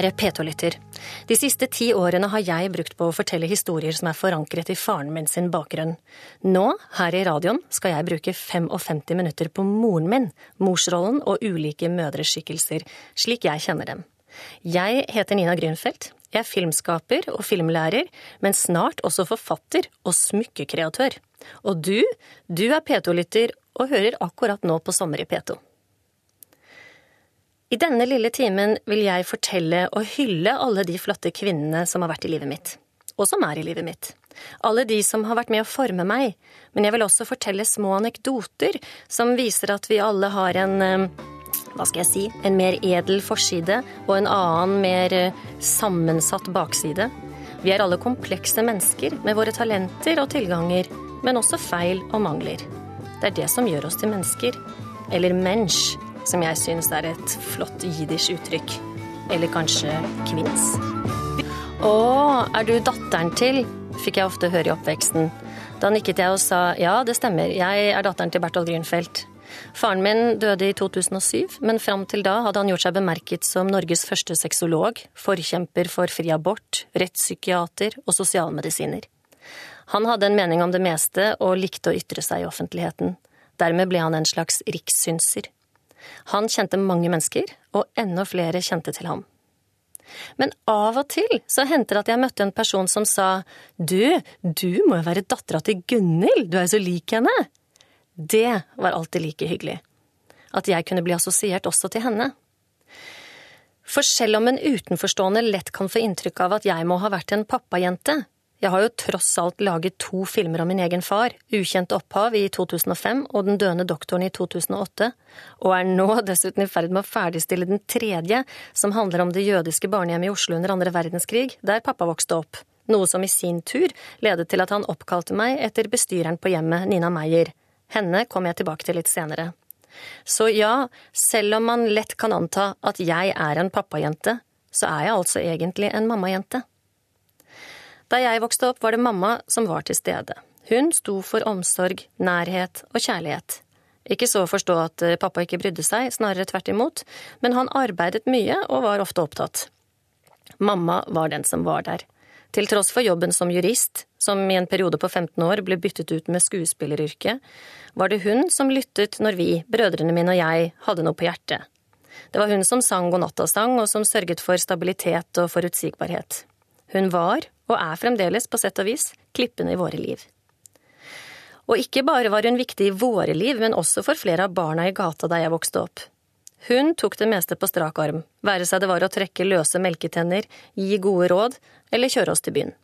Kjære 0.00 0.16
P2-lytter. 0.16 0.74
De 1.28 1.36
siste 1.36 1.66
ti 1.68 1.90
årene 1.92 2.30
har 2.32 2.40
jeg 2.40 2.70
brukt 2.72 2.94
på 2.96 3.10
å 3.10 3.12
fortelle 3.12 3.50
historier 3.50 3.92
som 3.92 4.08
er 4.08 4.16
forankret 4.16 4.70
i 4.72 4.76
faren 4.78 5.10
min 5.12 5.28
sin 5.28 5.50
bakgrunn. 5.52 5.92
Nå, 6.40 6.62
her 6.96 7.16
i 7.18 7.20
radioen, 7.28 7.60
skal 7.68 7.92
jeg 7.92 8.06
bruke 8.08 8.32
55 8.32 9.12
minutter 9.18 9.52
på 9.52 9.66
moren 9.66 10.08
min, 10.08 10.30
morsrollen 10.56 11.20
og 11.28 11.44
ulike 11.44 11.92
mødreskikkelser, 11.92 12.88
slik 13.12 13.44
jeg 13.44 13.66
kjenner 13.66 13.92
dem. 13.92 14.02
Jeg 14.64 15.04
heter 15.12 15.36
Nina 15.36 15.58
Grünfeldt. 15.60 16.14
Jeg 16.32 16.46
er 16.46 16.48
filmskaper 16.48 17.28
og 17.34 17.44
filmlærer, 17.44 18.08
men 18.40 18.56
snart 18.56 19.04
også 19.04 19.28
forfatter 19.28 19.90
og 20.00 20.16
smykkekreatør. 20.16 21.20
Og 21.68 21.84
du, 21.84 21.98
du 22.48 22.70
er 22.70 22.80
P2-lytter 22.80 23.52
og 23.76 23.92
hører 23.92 24.16
akkurat 24.24 24.64
nå 24.64 24.80
på 24.80 24.96
Sommer 24.96 25.20
i 25.20 25.28
P2. 25.28 25.60
I 27.70 27.78
denne 27.78 28.02
lille 28.02 28.32
timen 28.34 28.72
vil 28.90 29.04
jeg 29.04 29.26
fortelle 29.28 29.84
og 29.94 30.02
hylle 30.16 30.56
alle 30.58 30.82
de 30.88 30.96
flotte 30.98 31.30
kvinnene 31.30 31.84
som 31.86 32.02
har 32.02 32.10
vært 32.10 32.24
i 32.26 32.30
livet 32.32 32.50
mitt, 32.50 32.72
og 33.14 33.28
som 33.30 33.44
er 33.46 33.60
i 33.60 33.62
livet 33.62 33.86
mitt. 33.86 34.08
Alle 34.66 34.82
de 34.88 34.96
som 35.06 35.22
har 35.28 35.38
vært 35.38 35.52
med 35.54 35.62
å 35.62 35.68
forme 35.68 36.02
meg, 36.02 36.34
men 36.74 36.86
jeg 36.86 36.96
vil 36.96 37.06
også 37.06 37.28
fortelle 37.28 37.66
små 37.68 37.92
anekdoter 38.00 38.80
som 39.06 39.36
viser 39.38 39.70
at 39.76 39.86
vi 39.86 40.00
alle 40.02 40.32
har 40.34 40.58
en 40.64 40.74
eh, 40.82 41.06
hva 41.76 41.86
skal 41.86 42.02
jeg 42.02 42.10
si, 42.10 42.24
en 42.42 42.58
mer 42.58 42.80
edel 42.82 43.22
forside 43.22 43.78
og 44.08 44.16
en 44.16 44.26
annen, 44.26 44.76
mer 44.82 45.14
eh, 45.14 45.40
sammensatt 45.62 46.50
bakside. 46.50 47.06
Vi 47.62 47.70
er 47.70 47.86
alle 47.86 48.00
komplekse 48.02 48.66
mennesker 48.66 49.14
med 49.22 49.38
våre 49.38 49.54
talenter 49.54 50.18
og 50.18 50.32
tilganger, 50.34 50.90
men 51.22 51.38
også 51.38 51.60
feil 51.70 52.02
og 52.10 52.18
mangler. 52.26 52.58
Det 53.20 53.30
er 53.30 53.42
det 53.44 53.50
som 53.52 53.70
gjør 53.70 53.86
oss 53.86 54.00
til 54.00 54.10
mennesker. 54.10 54.58
Eller 55.14 55.34
mensch, 55.36 55.98
som 56.30 56.44
jeg 56.46 56.58
syns 56.58 56.90
er 56.94 57.10
et 57.10 57.36
flott 57.52 57.82
jiddisch 57.82 58.30
uttrykk. 58.34 58.76
Eller 59.34 59.50
kanskje 59.52 59.92
kvinns. 60.30 60.72
Å, 61.80 61.92
er 62.54 62.66
du 62.68 62.76
datteren 62.84 63.34
til? 63.38 63.64
fikk 64.00 64.16
jeg 64.16 64.30
ofte 64.30 64.48
høre 64.48 64.70
i 64.70 64.72
oppveksten. 64.72 65.28
Da 65.80 65.90
nikket 65.92 66.20
jeg 66.22 66.32
og 66.32 66.40
sa 66.40 66.70
ja, 66.80 67.00
det 67.04 67.18
stemmer, 67.18 67.52
jeg 67.52 67.90
er 67.92 68.06
datteren 68.06 68.32
til 68.32 68.42
Bertol 68.42 68.64
Grünfeldt. 68.68 69.26
Faren 69.74 70.02
min 70.04 70.38
døde 70.40 70.68
i 70.70 70.74
2007, 70.76 71.58
men 71.66 71.80
fram 71.82 72.04
til 72.08 72.22
da 72.24 72.36
hadde 72.46 72.62
han 72.62 72.70
gjort 72.70 72.84
seg 72.86 72.96
bemerket 72.96 73.46
som 73.46 73.70
Norges 73.70 74.04
første 74.06 74.36
sexolog, 74.38 75.02
forkjemper 75.18 75.90
for 75.90 76.12
fri 76.12 76.30
abort, 76.32 76.84
rettspsykiater 76.94 77.98
og 78.04 78.14
sosialmedisiner. 78.14 79.08
Han 79.90 80.06
hadde 80.06 80.30
en 80.30 80.38
mening 80.38 80.62
om 80.62 80.70
det 80.70 80.82
meste 80.84 81.32
og 81.42 81.58
likte 81.58 81.90
å 81.90 81.96
ytre 81.98 82.22
seg 82.22 82.44
i 82.44 82.48
offentligheten. 82.48 83.16
Dermed 83.58 83.90
ble 83.90 84.04
han 84.04 84.14
en 84.14 84.28
slags 84.28 84.62
rikssynser. 84.70 85.50
Han 86.34 86.48
kjente 86.50 86.80
mange 86.80 87.10
mennesker, 87.12 87.50
og 87.76 87.88
enda 87.98 88.24
flere 88.28 88.62
kjente 88.64 88.94
til 88.96 89.10
ham. 89.10 89.24
Men 90.40 90.52
av 90.70 90.98
og 90.98 91.06
til 91.12 91.40
så 91.50 91.66
hendte 91.70 91.94
det 91.94 92.02
at 92.02 92.10
jeg 92.12 92.22
møtte 92.22 92.44
en 92.44 92.54
person 92.54 92.88
som 92.90 93.06
sa 93.06 93.42
du, 93.76 94.18
du 94.42 94.82
må 94.88 94.98
jo 94.98 95.06
være 95.06 95.26
dattera 95.28 95.60
til 95.64 95.84
Gunhild, 95.86 96.48
du 96.50 96.58
er 96.58 96.66
jo 96.66 96.74
så 96.74 96.82
lik 96.82 97.14
henne. 97.14 97.34
Det 98.14 98.48
var 98.76 98.96
alltid 98.96 99.22
like 99.24 99.48
hyggelig. 99.48 99.78
At 100.56 100.68
jeg 100.68 100.86
kunne 100.88 101.04
bli 101.06 101.14
assosiert 101.14 101.68
også 101.70 101.92
til 101.92 102.04
henne. 102.08 102.32
For 103.86 104.06
selv 104.06 104.38
om 104.38 104.48
en 104.50 104.58
utenforstående 104.58 105.42
lett 105.46 105.70
kan 105.74 105.90
få 105.90 106.02
inntrykk 106.02 106.42
av 106.44 106.58
at 106.58 106.66
jeg 106.68 106.86
må 106.86 106.98
ha 107.02 107.10
vært 107.10 107.34
en 107.34 107.46
pappajente, 107.48 108.20
jeg 108.60 108.70
har 108.74 108.82
jo 108.84 108.90
tross 109.02 109.28
alt 109.40 109.62
laget 109.64 109.96
to 110.02 110.26
filmer 110.28 110.60
om 110.60 110.68
min 110.68 110.82
egen 110.84 111.00
far, 111.02 111.32
Ukjent 111.48 111.94
opphav 111.96 112.34
i 112.36 112.42
2005 112.52 113.22
og 113.30 113.46
Den 113.46 113.56
døende 113.60 113.86
doktoren 113.88 114.26
i 114.26 114.32
2008, 114.36 115.08
og 115.64 115.76
er 115.76 115.88
nå 115.88 116.08
dessuten 116.28 116.66
i 116.66 116.68
ferd 116.68 116.92
med 116.92 117.00
å 117.00 117.08
ferdigstille 117.08 117.68
den 117.70 117.80
tredje, 117.88 118.42
som 118.72 118.92
handler 118.92 119.24
om 119.24 119.32
det 119.32 119.46
jødiske 119.46 119.88
barnehjemmet 119.88 120.28
i 120.28 120.34
Oslo 120.34 120.58
under 120.58 120.74
andre 120.76 120.92
verdenskrig, 120.92 121.56
der 121.64 121.80
pappa 121.86 122.08
vokste 122.10 122.42
opp, 122.42 122.60
noe 122.92 123.08
som 123.08 123.24
i 123.24 123.32
sin 123.32 123.62
tur 123.64 123.88
ledet 124.20 124.50
til 124.52 124.60
at 124.60 124.74
han 124.74 124.84
oppkalte 124.92 125.36
meg 125.36 125.56
etter 125.64 125.88
bestyreren 125.88 126.36
på 126.36 126.52
hjemmet, 126.52 126.84
Nina 126.90 127.08
Meyer. 127.08 127.54
Henne 127.94 128.26
kommer 128.28 128.52
jeg 128.52 128.60
tilbake 128.60 128.86
til 128.86 129.00
litt 129.00 129.08
senere. 129.08 129.54
Så 130.24 130.50
ja, 130.52 130.88
selv 131.16 131.56
om 131.56 131.64
man 131.72 131.88
lett 131.88 132.12
kan 132.20 132.36
anta 132.36 132.74
at 132.86 133.00
jeg 133.00 133.32
er 133.32 133.60
en 133.60 133.72
pappajente, 133.72 134.36
så 134.70 134.86
er 134.86 135.08
jeg 135.08 135.16
altså 135.16 135.40
egentlig 135.42 135.90
en 135.96 136.06
mammajente. 136.06 136.62
Da 138.10 138.18
jeg 138.18 138.42
vokste 138.42 138.72
opp, 138.72 138.80
var 138.82 138.96
det 138.96 139.02
mamma 139.02 139.36
som 139.46 139.68
var 139.70 139.86
til 139.86 139.98
stede. 139.98 140.34
Hun 140.70 140.90
sto 140.94 141.20
for 141.26 141.46
omsorg, 141.46 142.02
nærhet 142.18 142.82
og 142.90 142.98
kjærlighet. 142.98 143.60
Ikke 144.10 144.26
så 144.26 144.44
å 144.44 144.50
forstå 144.50 144.76
at 144.82 145.02
eh, 145.06 145.18
pappa 145.20 145.44
ikke 145.44 145.60
brydde 145.60 145.84
seg, 145.86 146.10
snarere 146.14 146.48
tvert 146.48 146.70
imot, 146.72 147.04
men 147.44 147.54
han 147.54 147.70
arbeidet 147.76 148.26
mye 148.30 148.56
og 148.66 148.86
var 148.86 149.02
ofte 149.02 149.22
opptatt. 149.22 149.68
Mamma 150.58 151.04
var 151.06 151.30
den 151.30 151.46
som 151.46 151.62
var 151.66 151.86
der. 151.86 152.06
Til 152.50 152.66
tross 152.66 152.90
for 152.90 153.06
jobben 153.06 153.30
som 153.30 153.52
jurist, 153.54 154.08
som 154.18 154.42
i 154.50 154.56
en 154.58 154.66
periode 154.66 154.98
på 154.98 155.08
15 155.08 155.44
år 155.46 155.62
ble 155.66 155.78
byttet 155.78 156.10
ut 156.10 156.26
med 156.32 156.42
skuespilleryrket, 156.42 157.38
var 157.94 158.10
det 158.10 158.24
hun 158.24 158.48
som 158.50 158.72
lyttet 158.72 159.20
når 159.22 159.38
vi, 159.38 159.50
brødrene 159.70 160.14
mine 160.16 160.34
og 160.34 160.40
jeg, 160.40 160.72
hadde 160.88 161.06
noe 161.06 161.14
på 161.14 161.28
hjertet. 161.28 161.70
Det 162.34 162.42
var 162.42 162.50
hun 162.50 162.66
som 162.66 162.82
sang 162.82 163.12
godnattasang, 163.14 163.78
og 163.78 163.86
som 163.90 164.02
sørget 164.06 164.42
for 164.42 164.58
stabilitet 164.58 165.38
og 165.38 165.52
forutsigbarhet. 165.54 166.44
Hun 166.90 167.12
var, 167.14 167.46
og 167.70 167.78
er 167.78 167.98
fremdeles, 168.00 168.48
på 168.50 168.58
sett 168.60 168.78
og 168.82 168.88
vis, 168.90 169.10
klippene 169.36 169.74
i 169.74 169.80
våre 169.80 170.00
liv. 170.00 170.22
Og 171.70 171.78
ikke 171.78 172.02
bare 172.02 172.32
var 172.32 172.46
hun 172.48 172.58
viktig 172.58 172.90
i 172.90 172.94
våre 172.94 173.34
liv, 173.36 173.60
men 173.62 173.76
også 173.78 174.02
for 174.02 174.18
flere 174.18 174.48
av 174.48 174.54
barna 174.56 174.88
i 174.88 174.94
gata 174.96 175.30
da 175.30 175.38
jeg 175.38 175.52
vokste 175.54 175.84
opp. 175.84 176.02
Hun 176.68 176.92
tok 176.98 177.16
det 177.16 177.30
meste 177.30 177.56
på 177.56 177.68
strak 177.70 177.98
arm, 178.02 178.24
være 178.44 178.66
seg 178.68 178.82
det 178.82 178.90
var 178.90 179.06
å 179.06 179.12
trekke 179.12 179.46
løse 179.46 179.80
melketenner, 179.80 180.44
gi 180.76 180.98
gode 181.00 181.30
råd 181.32 181.56
eller 181.94 182.12
kjøre 182.12 182.34
oss 182.34 182.44
til 182.44 182.58
byen. 182.58 182.74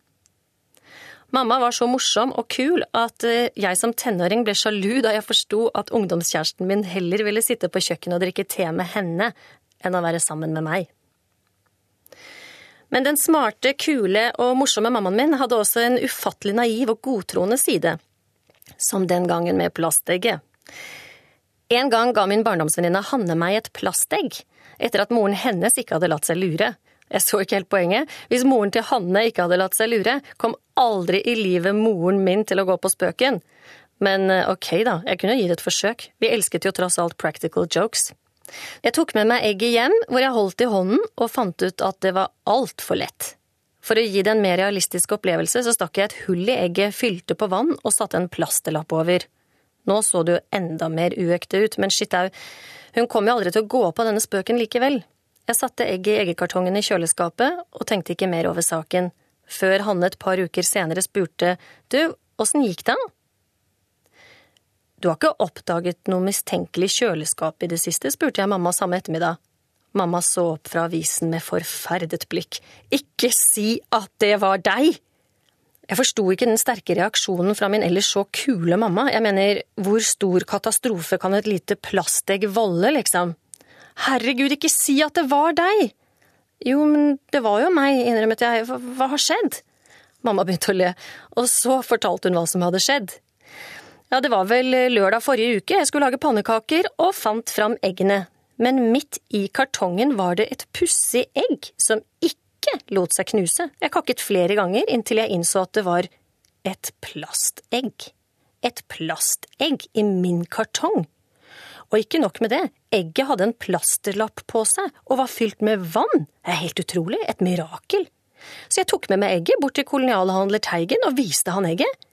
Mamma 1.34 1.58
var 1.58 1.74
så 1.74 1.88
morsom 1.91 2.30
og 2.38 2.47
kul 2.54 2.84
at 2.97 3.24
eh, 3.26 3.50
jeg 3.58 3.76
som 3.76 3.92
tenåring 3.92 4.44
ble 4.47 4.54
sjalu 4.56 5.03
da 5.04 5.10
jeg 5.16 5.26
forsto 5.26 5.66
at 5.74 5.91
ungdomskjæresten 5.91 6.68
min 6.70 6.86
heller 6.86 7.24
ville 7.26 7.42
sitte 7.42 7.68
på 7.68 7.82
kjøkkenet 7.82 8.16
og 8.16 8.22
drikke 8.22 8.47
te 8.47 8.68
med 8.72 8.94
henne 8.94 9.32
enn 9.84 9.98
å 9.98 10.04
være 10.04 10.22
sammen 10.22 10.54
med 10.54 10.64
meg. 10.64 10.86
Men 12.94 13.06
den 13.06 13.19
smarte, 13.19 13.74
kule 13.78 14.28
og 14.42 14.56
morsomme 14.60 14.92
mammaen 14.94 15.16
min 15.19 15.38
hadde 15.41 15.58
også 15.58 15.82
en 15.82 15.98
ufattelig 15.98 16.54
naiv 16.58 16.92
og 16.94 17.00
godtroende 17.02 17.58
side. 17.58 17.97
Som 18.78 19.06
den 19.10 19.26
gangen 19.30 19.58
med 19.58 19.74
plastegget. 19.74 20.42
En 21.69 21.91
gang 21.91 22.12
ga 22.14 22.26
min 22.30 22.44
barndomsvenninne 22.47 23.02
Hanne 23.08 23.34
meg 23.38 23.56
et 23.58 23.72
plastegg, 23.74 24.38
etter 24.78 25.02
at 25.02 25.14
moren 25.14 25.34
hennes 25.34 25.74
ikke 25.74 25.97
hadde 25.97 26.10
latt 26.12 26.28
seg 26.28 26.38
lure. 26.38 26.76
Jeg 27.10 27.22
så 27.22 27.41
ikke 27.42 27.58
helt 27.60 27.70
poenget. 27.70 28.12
Hvis 28.30 28.47
moren 28.47 28.70
til 28.74 28.86
Hanne 28.86 29.24
ikke 29.26 29.47
hadde 29.47 29.58
latt 29.58 29.74
seg 29.78 29.91
lure, 29.91 30.20
kom 30.38 30.54
aldri 30.78 31.22
i 31.26 31.34
livet 31.38 31.74
moren 31.74 32.22
min 32.26 32.44
til 32.47 32.62
å 32.62 32.66
gå 32.68 32.78
på 32.82 32.91
spøken. 32.92 33.41
Men 34.03 34.30
eh, 34.30 34.47
ok, 34.50 34.70
da, 34.86 35.00
jeg 35.08 35.22
kunne 35.22 35.36
gi 35.38 35.48
det 35.48 35.58
et 35.58 35.64
forsøk. 35.64 36.08
Vi 36.22 36.30
elsket 36.30 36.66
jo 36.68 36.74
tross 36.76 36.98
alt 37.03 37.16
practical 37.18 37.66
jokes. 37.70 38.10
Jeg 38.84 38.96
tok 38.96 39.14
med 39.16 39.30
meg 39.30 39.46
egget 39.48 39.74
hjem, 39.74 39.96
hvor 40.10 40.22
jeg 40.22 40.34
holdt 40.36 40.62
i 40.62 40.70
hånden 40.70 41.02
og 41.16 41.32
fant 41.32 41.66
ut 41.66 41.84
at 41.84 41.98
det 42.04 42.14
var 42.16 42.32
altfor 42.48 43.00
lett. 43.00 43.34
For 43.86 43.98
å 43.98 44.02
gi 44.02 44.22
det 44.26 44.32
en 44.32 44.42
mer 44.42 44.58
realistisk 44.58 45.14
opplevelse, 45.14 45.62
så 45.62 45.74
stakk 45.74 45.98
jeg 45.98 46.10
et 46.10 46.20
hull 46.26 46.42
i 46.48 46.56
egget, 46.58 46.94
fylte 46.96 47.36
på 47.38 47.48
vann 47.52 47.74
og 47.76 47.94
satte 47.94 48.18
en 48.18 48.30
plasterlapp 48.30 48.92
over. 48.96 49.26
Nå 49.86 50.00
så 50.02 50.24
det 50.26 50.34
jo 50.34 50.44
enda 50.58 50.88
mer 50.90 51.14
uekte 51.14 51.60
ut, 51.62 51.76
men 51.78 51.92
shit 51.94 52.14
au, 52.18 52.26
hun 52.97 53.06
kom 53.12 53.28
jo 53.28 53.36
aldri 53.36 53.53
til 53.54 53.62
å 53.62 53.71
gå 53.71 53.84
på 53.94 54.06
denne 54.09 54.22
spøken 54.22 54.59
likevel. 54.59 55.03
Jeg 55.47 55.59
satte 55.60 55.86
egget 55.86 56.16
i 56.16 56.22
eggekartongen 56.24 56.74
i 56.74 56.82
kjøleskapet 56.82 57.60
og 57.78 57.86
tenkte 57.86 58.16
ikke 58.16 58.30
mer 58.30 58.48
over 58.50 58.66
saken, 58.66 59.12
før 59.47 59.84
Hanne 59.86 60.10
et 60.10 60.18
par 60.18 60.41
uker 60.42 60.66
senere 60.66 61.04
spurte 61.04 61.54
du, 61.94 62.00
åssen 62.42 62.66
gikk 62.66 62.82
det? 62.88 62.97
Du 65.01 65.10
har 65.10 65.19
ikke 65.19 65.34
oppdaget 65.45 66.09
noe 66.09 66.25
mistenkelig 66.25 66.89
kjøleskap 66.95 67.65
i 67.65 67.69
det 67.69 67.81
siste, 67.83 68.10
spurte 68.13 68.41
jeg 68.41 68.48
mamma 68.48 68.72
samme 68.72 68.97
ettermiddag. 69.01 69.37
Mamma 69.97 70.21
så 70.25 70.53
opp 70.54 70.69
fra 70.69 70.87
avisen 70.89 71.31
med 71.33 71.45
forferdet 71.45 72.27
blikk. 72.33 72.60
Ikke 72.93 73.31
si 73.33 73.77
at 73.97 74.10
det 74.22 74.37
var 74.43 74.60
deg! 74.65 74.97
Jeg 75.87 75.98
forsto 76.01 76.25
ikke 76.33 76.48
den 76.48 76.59
sterke 76.59 76.97
reaksjonen 76.98 77.54
fra 77.54 77.69
min 77.71 77.84
ellers 77.87 78.09
så 78.10 78.25
kule 78.34 78.78
mamma, 78.81 79.07
jeg 79.13 79.22
mener, 79.22 79.60
hvor 79.78 80.03
stor 80.03 80.47
katastrofe 80.48 81.19
kan 81.22 81.37
et 81.39 81.47
lite 81.47 81.77
plastegg 81.78 82.48
volde, 82.57 82.91
liksom? 82.97 83.37
Herregud, 84.09 84.57
ikke 84.57 84.72
si 84.72 84.98
at 85.04 85.15
det 85.16 85.28
var 85.31 85.54
deg! 85.57 85.93
Jo, 86.66 86.83
men 86.89 87.21
det 87.31 87.45
var 87.45 87.60
jo 87.63 87.71
meg, 87.71 88.01
innrømmet 88.09 88.43
jeg, 88.43 88.65
hva, 88.66 88.81
hva 88.98 89.10
har 89.13 89.22
skjedd? 89.22 89.60
Mamma 90.27 90.43
begynte 90.48 90.72
å 90.72 90.77
le, 90.77 90.91
og 91.37 91.47
så 91.53 91.78
fortalte 91.87 92.33
hun 92.33 92.41
hva 92.41 92.47
som 92.51 92.65
hadde 92.66 92.83
skjedd. 92.83 93.15
Ja, 94.12 94.20
det 94.22 94.30
var 94.30 94.47
vel 94.47 94.70
lørdag 94.94 95.24
forrige 95.24 95.58
uke 95.58 95.80
jeg 95.80 95.88
skulle 95.88 96.06
lage 96.06 96.20
pannekaker 96.22 96.86
og 97.03 97.10
fant 97.18 97.50
fram 97.50 97.74
eggene. 97.86 98.26
Men 98.62 98.92
midt 98.92 99.18
i 99.34 99.47
kartongen 99.53 100.14
var 100.16 100.38
det 100.38 100.47
et 100.53 100.62
pussig 100.76 101.26
egg 101.36 101.72
som 101.80 102.00
ikke 102.24 102.78
lot 102.94 103.12
seg 103.16 103.32
knuse. 103.32 103.68
Jeg 103.82 103.92
kakket 103.94 104.22
flere 104.22 104.56
ganger 104.58 104.86
inntil 104.91 105.20
jeg 105.20 105.34
innså 105.34 105.66
at 105.66 105.74
det 105.76 105.84
var 105.86 106.08
et 106.66 106.92
plastegg. 107.04 108.08
Et 108.64 108.80
plastegg 108.91 109.88
i 109.94 110.06
min 110.06 110.44
kartong. 110.47 111.04
Og 111.91 112.00
ikke 112.00 112.22
nok 112.22 112.41
med 112.42 112.50
det, 112.54 112.64
egget 112.94 113.28
hadde 113.28 113.50
en 113.50 113.59
plasterlapp 113.59 114.42
på 114.50 114.64
seg 114.66 114.91
og 115.06 115.20
var 115.20 115.30
fylt 115.30 115.62
med 115.66 115.84
vann. 115.94 116.26
Det 116.42 116.54
er 116.54 116.62
helt 116.64 116.82
utrolig, 116.82 117.20
et 117.26 117.42
mirakel. 117.44 118.09
Så 118.70 118.82
jeg 118.82 118.91
tok 118.91 119.10
med 119.10 119.22
meg 119.22 119.41
egget 119.41 119.62
bort 119.62 119.76
til 119.78 119.86
kolonialhandler 119.86 120.62
Teigen 120.62 121.06
og 121.06 121.18
viste 121.18 121.54
han 121.54 121.66
egget. 121.68 122.06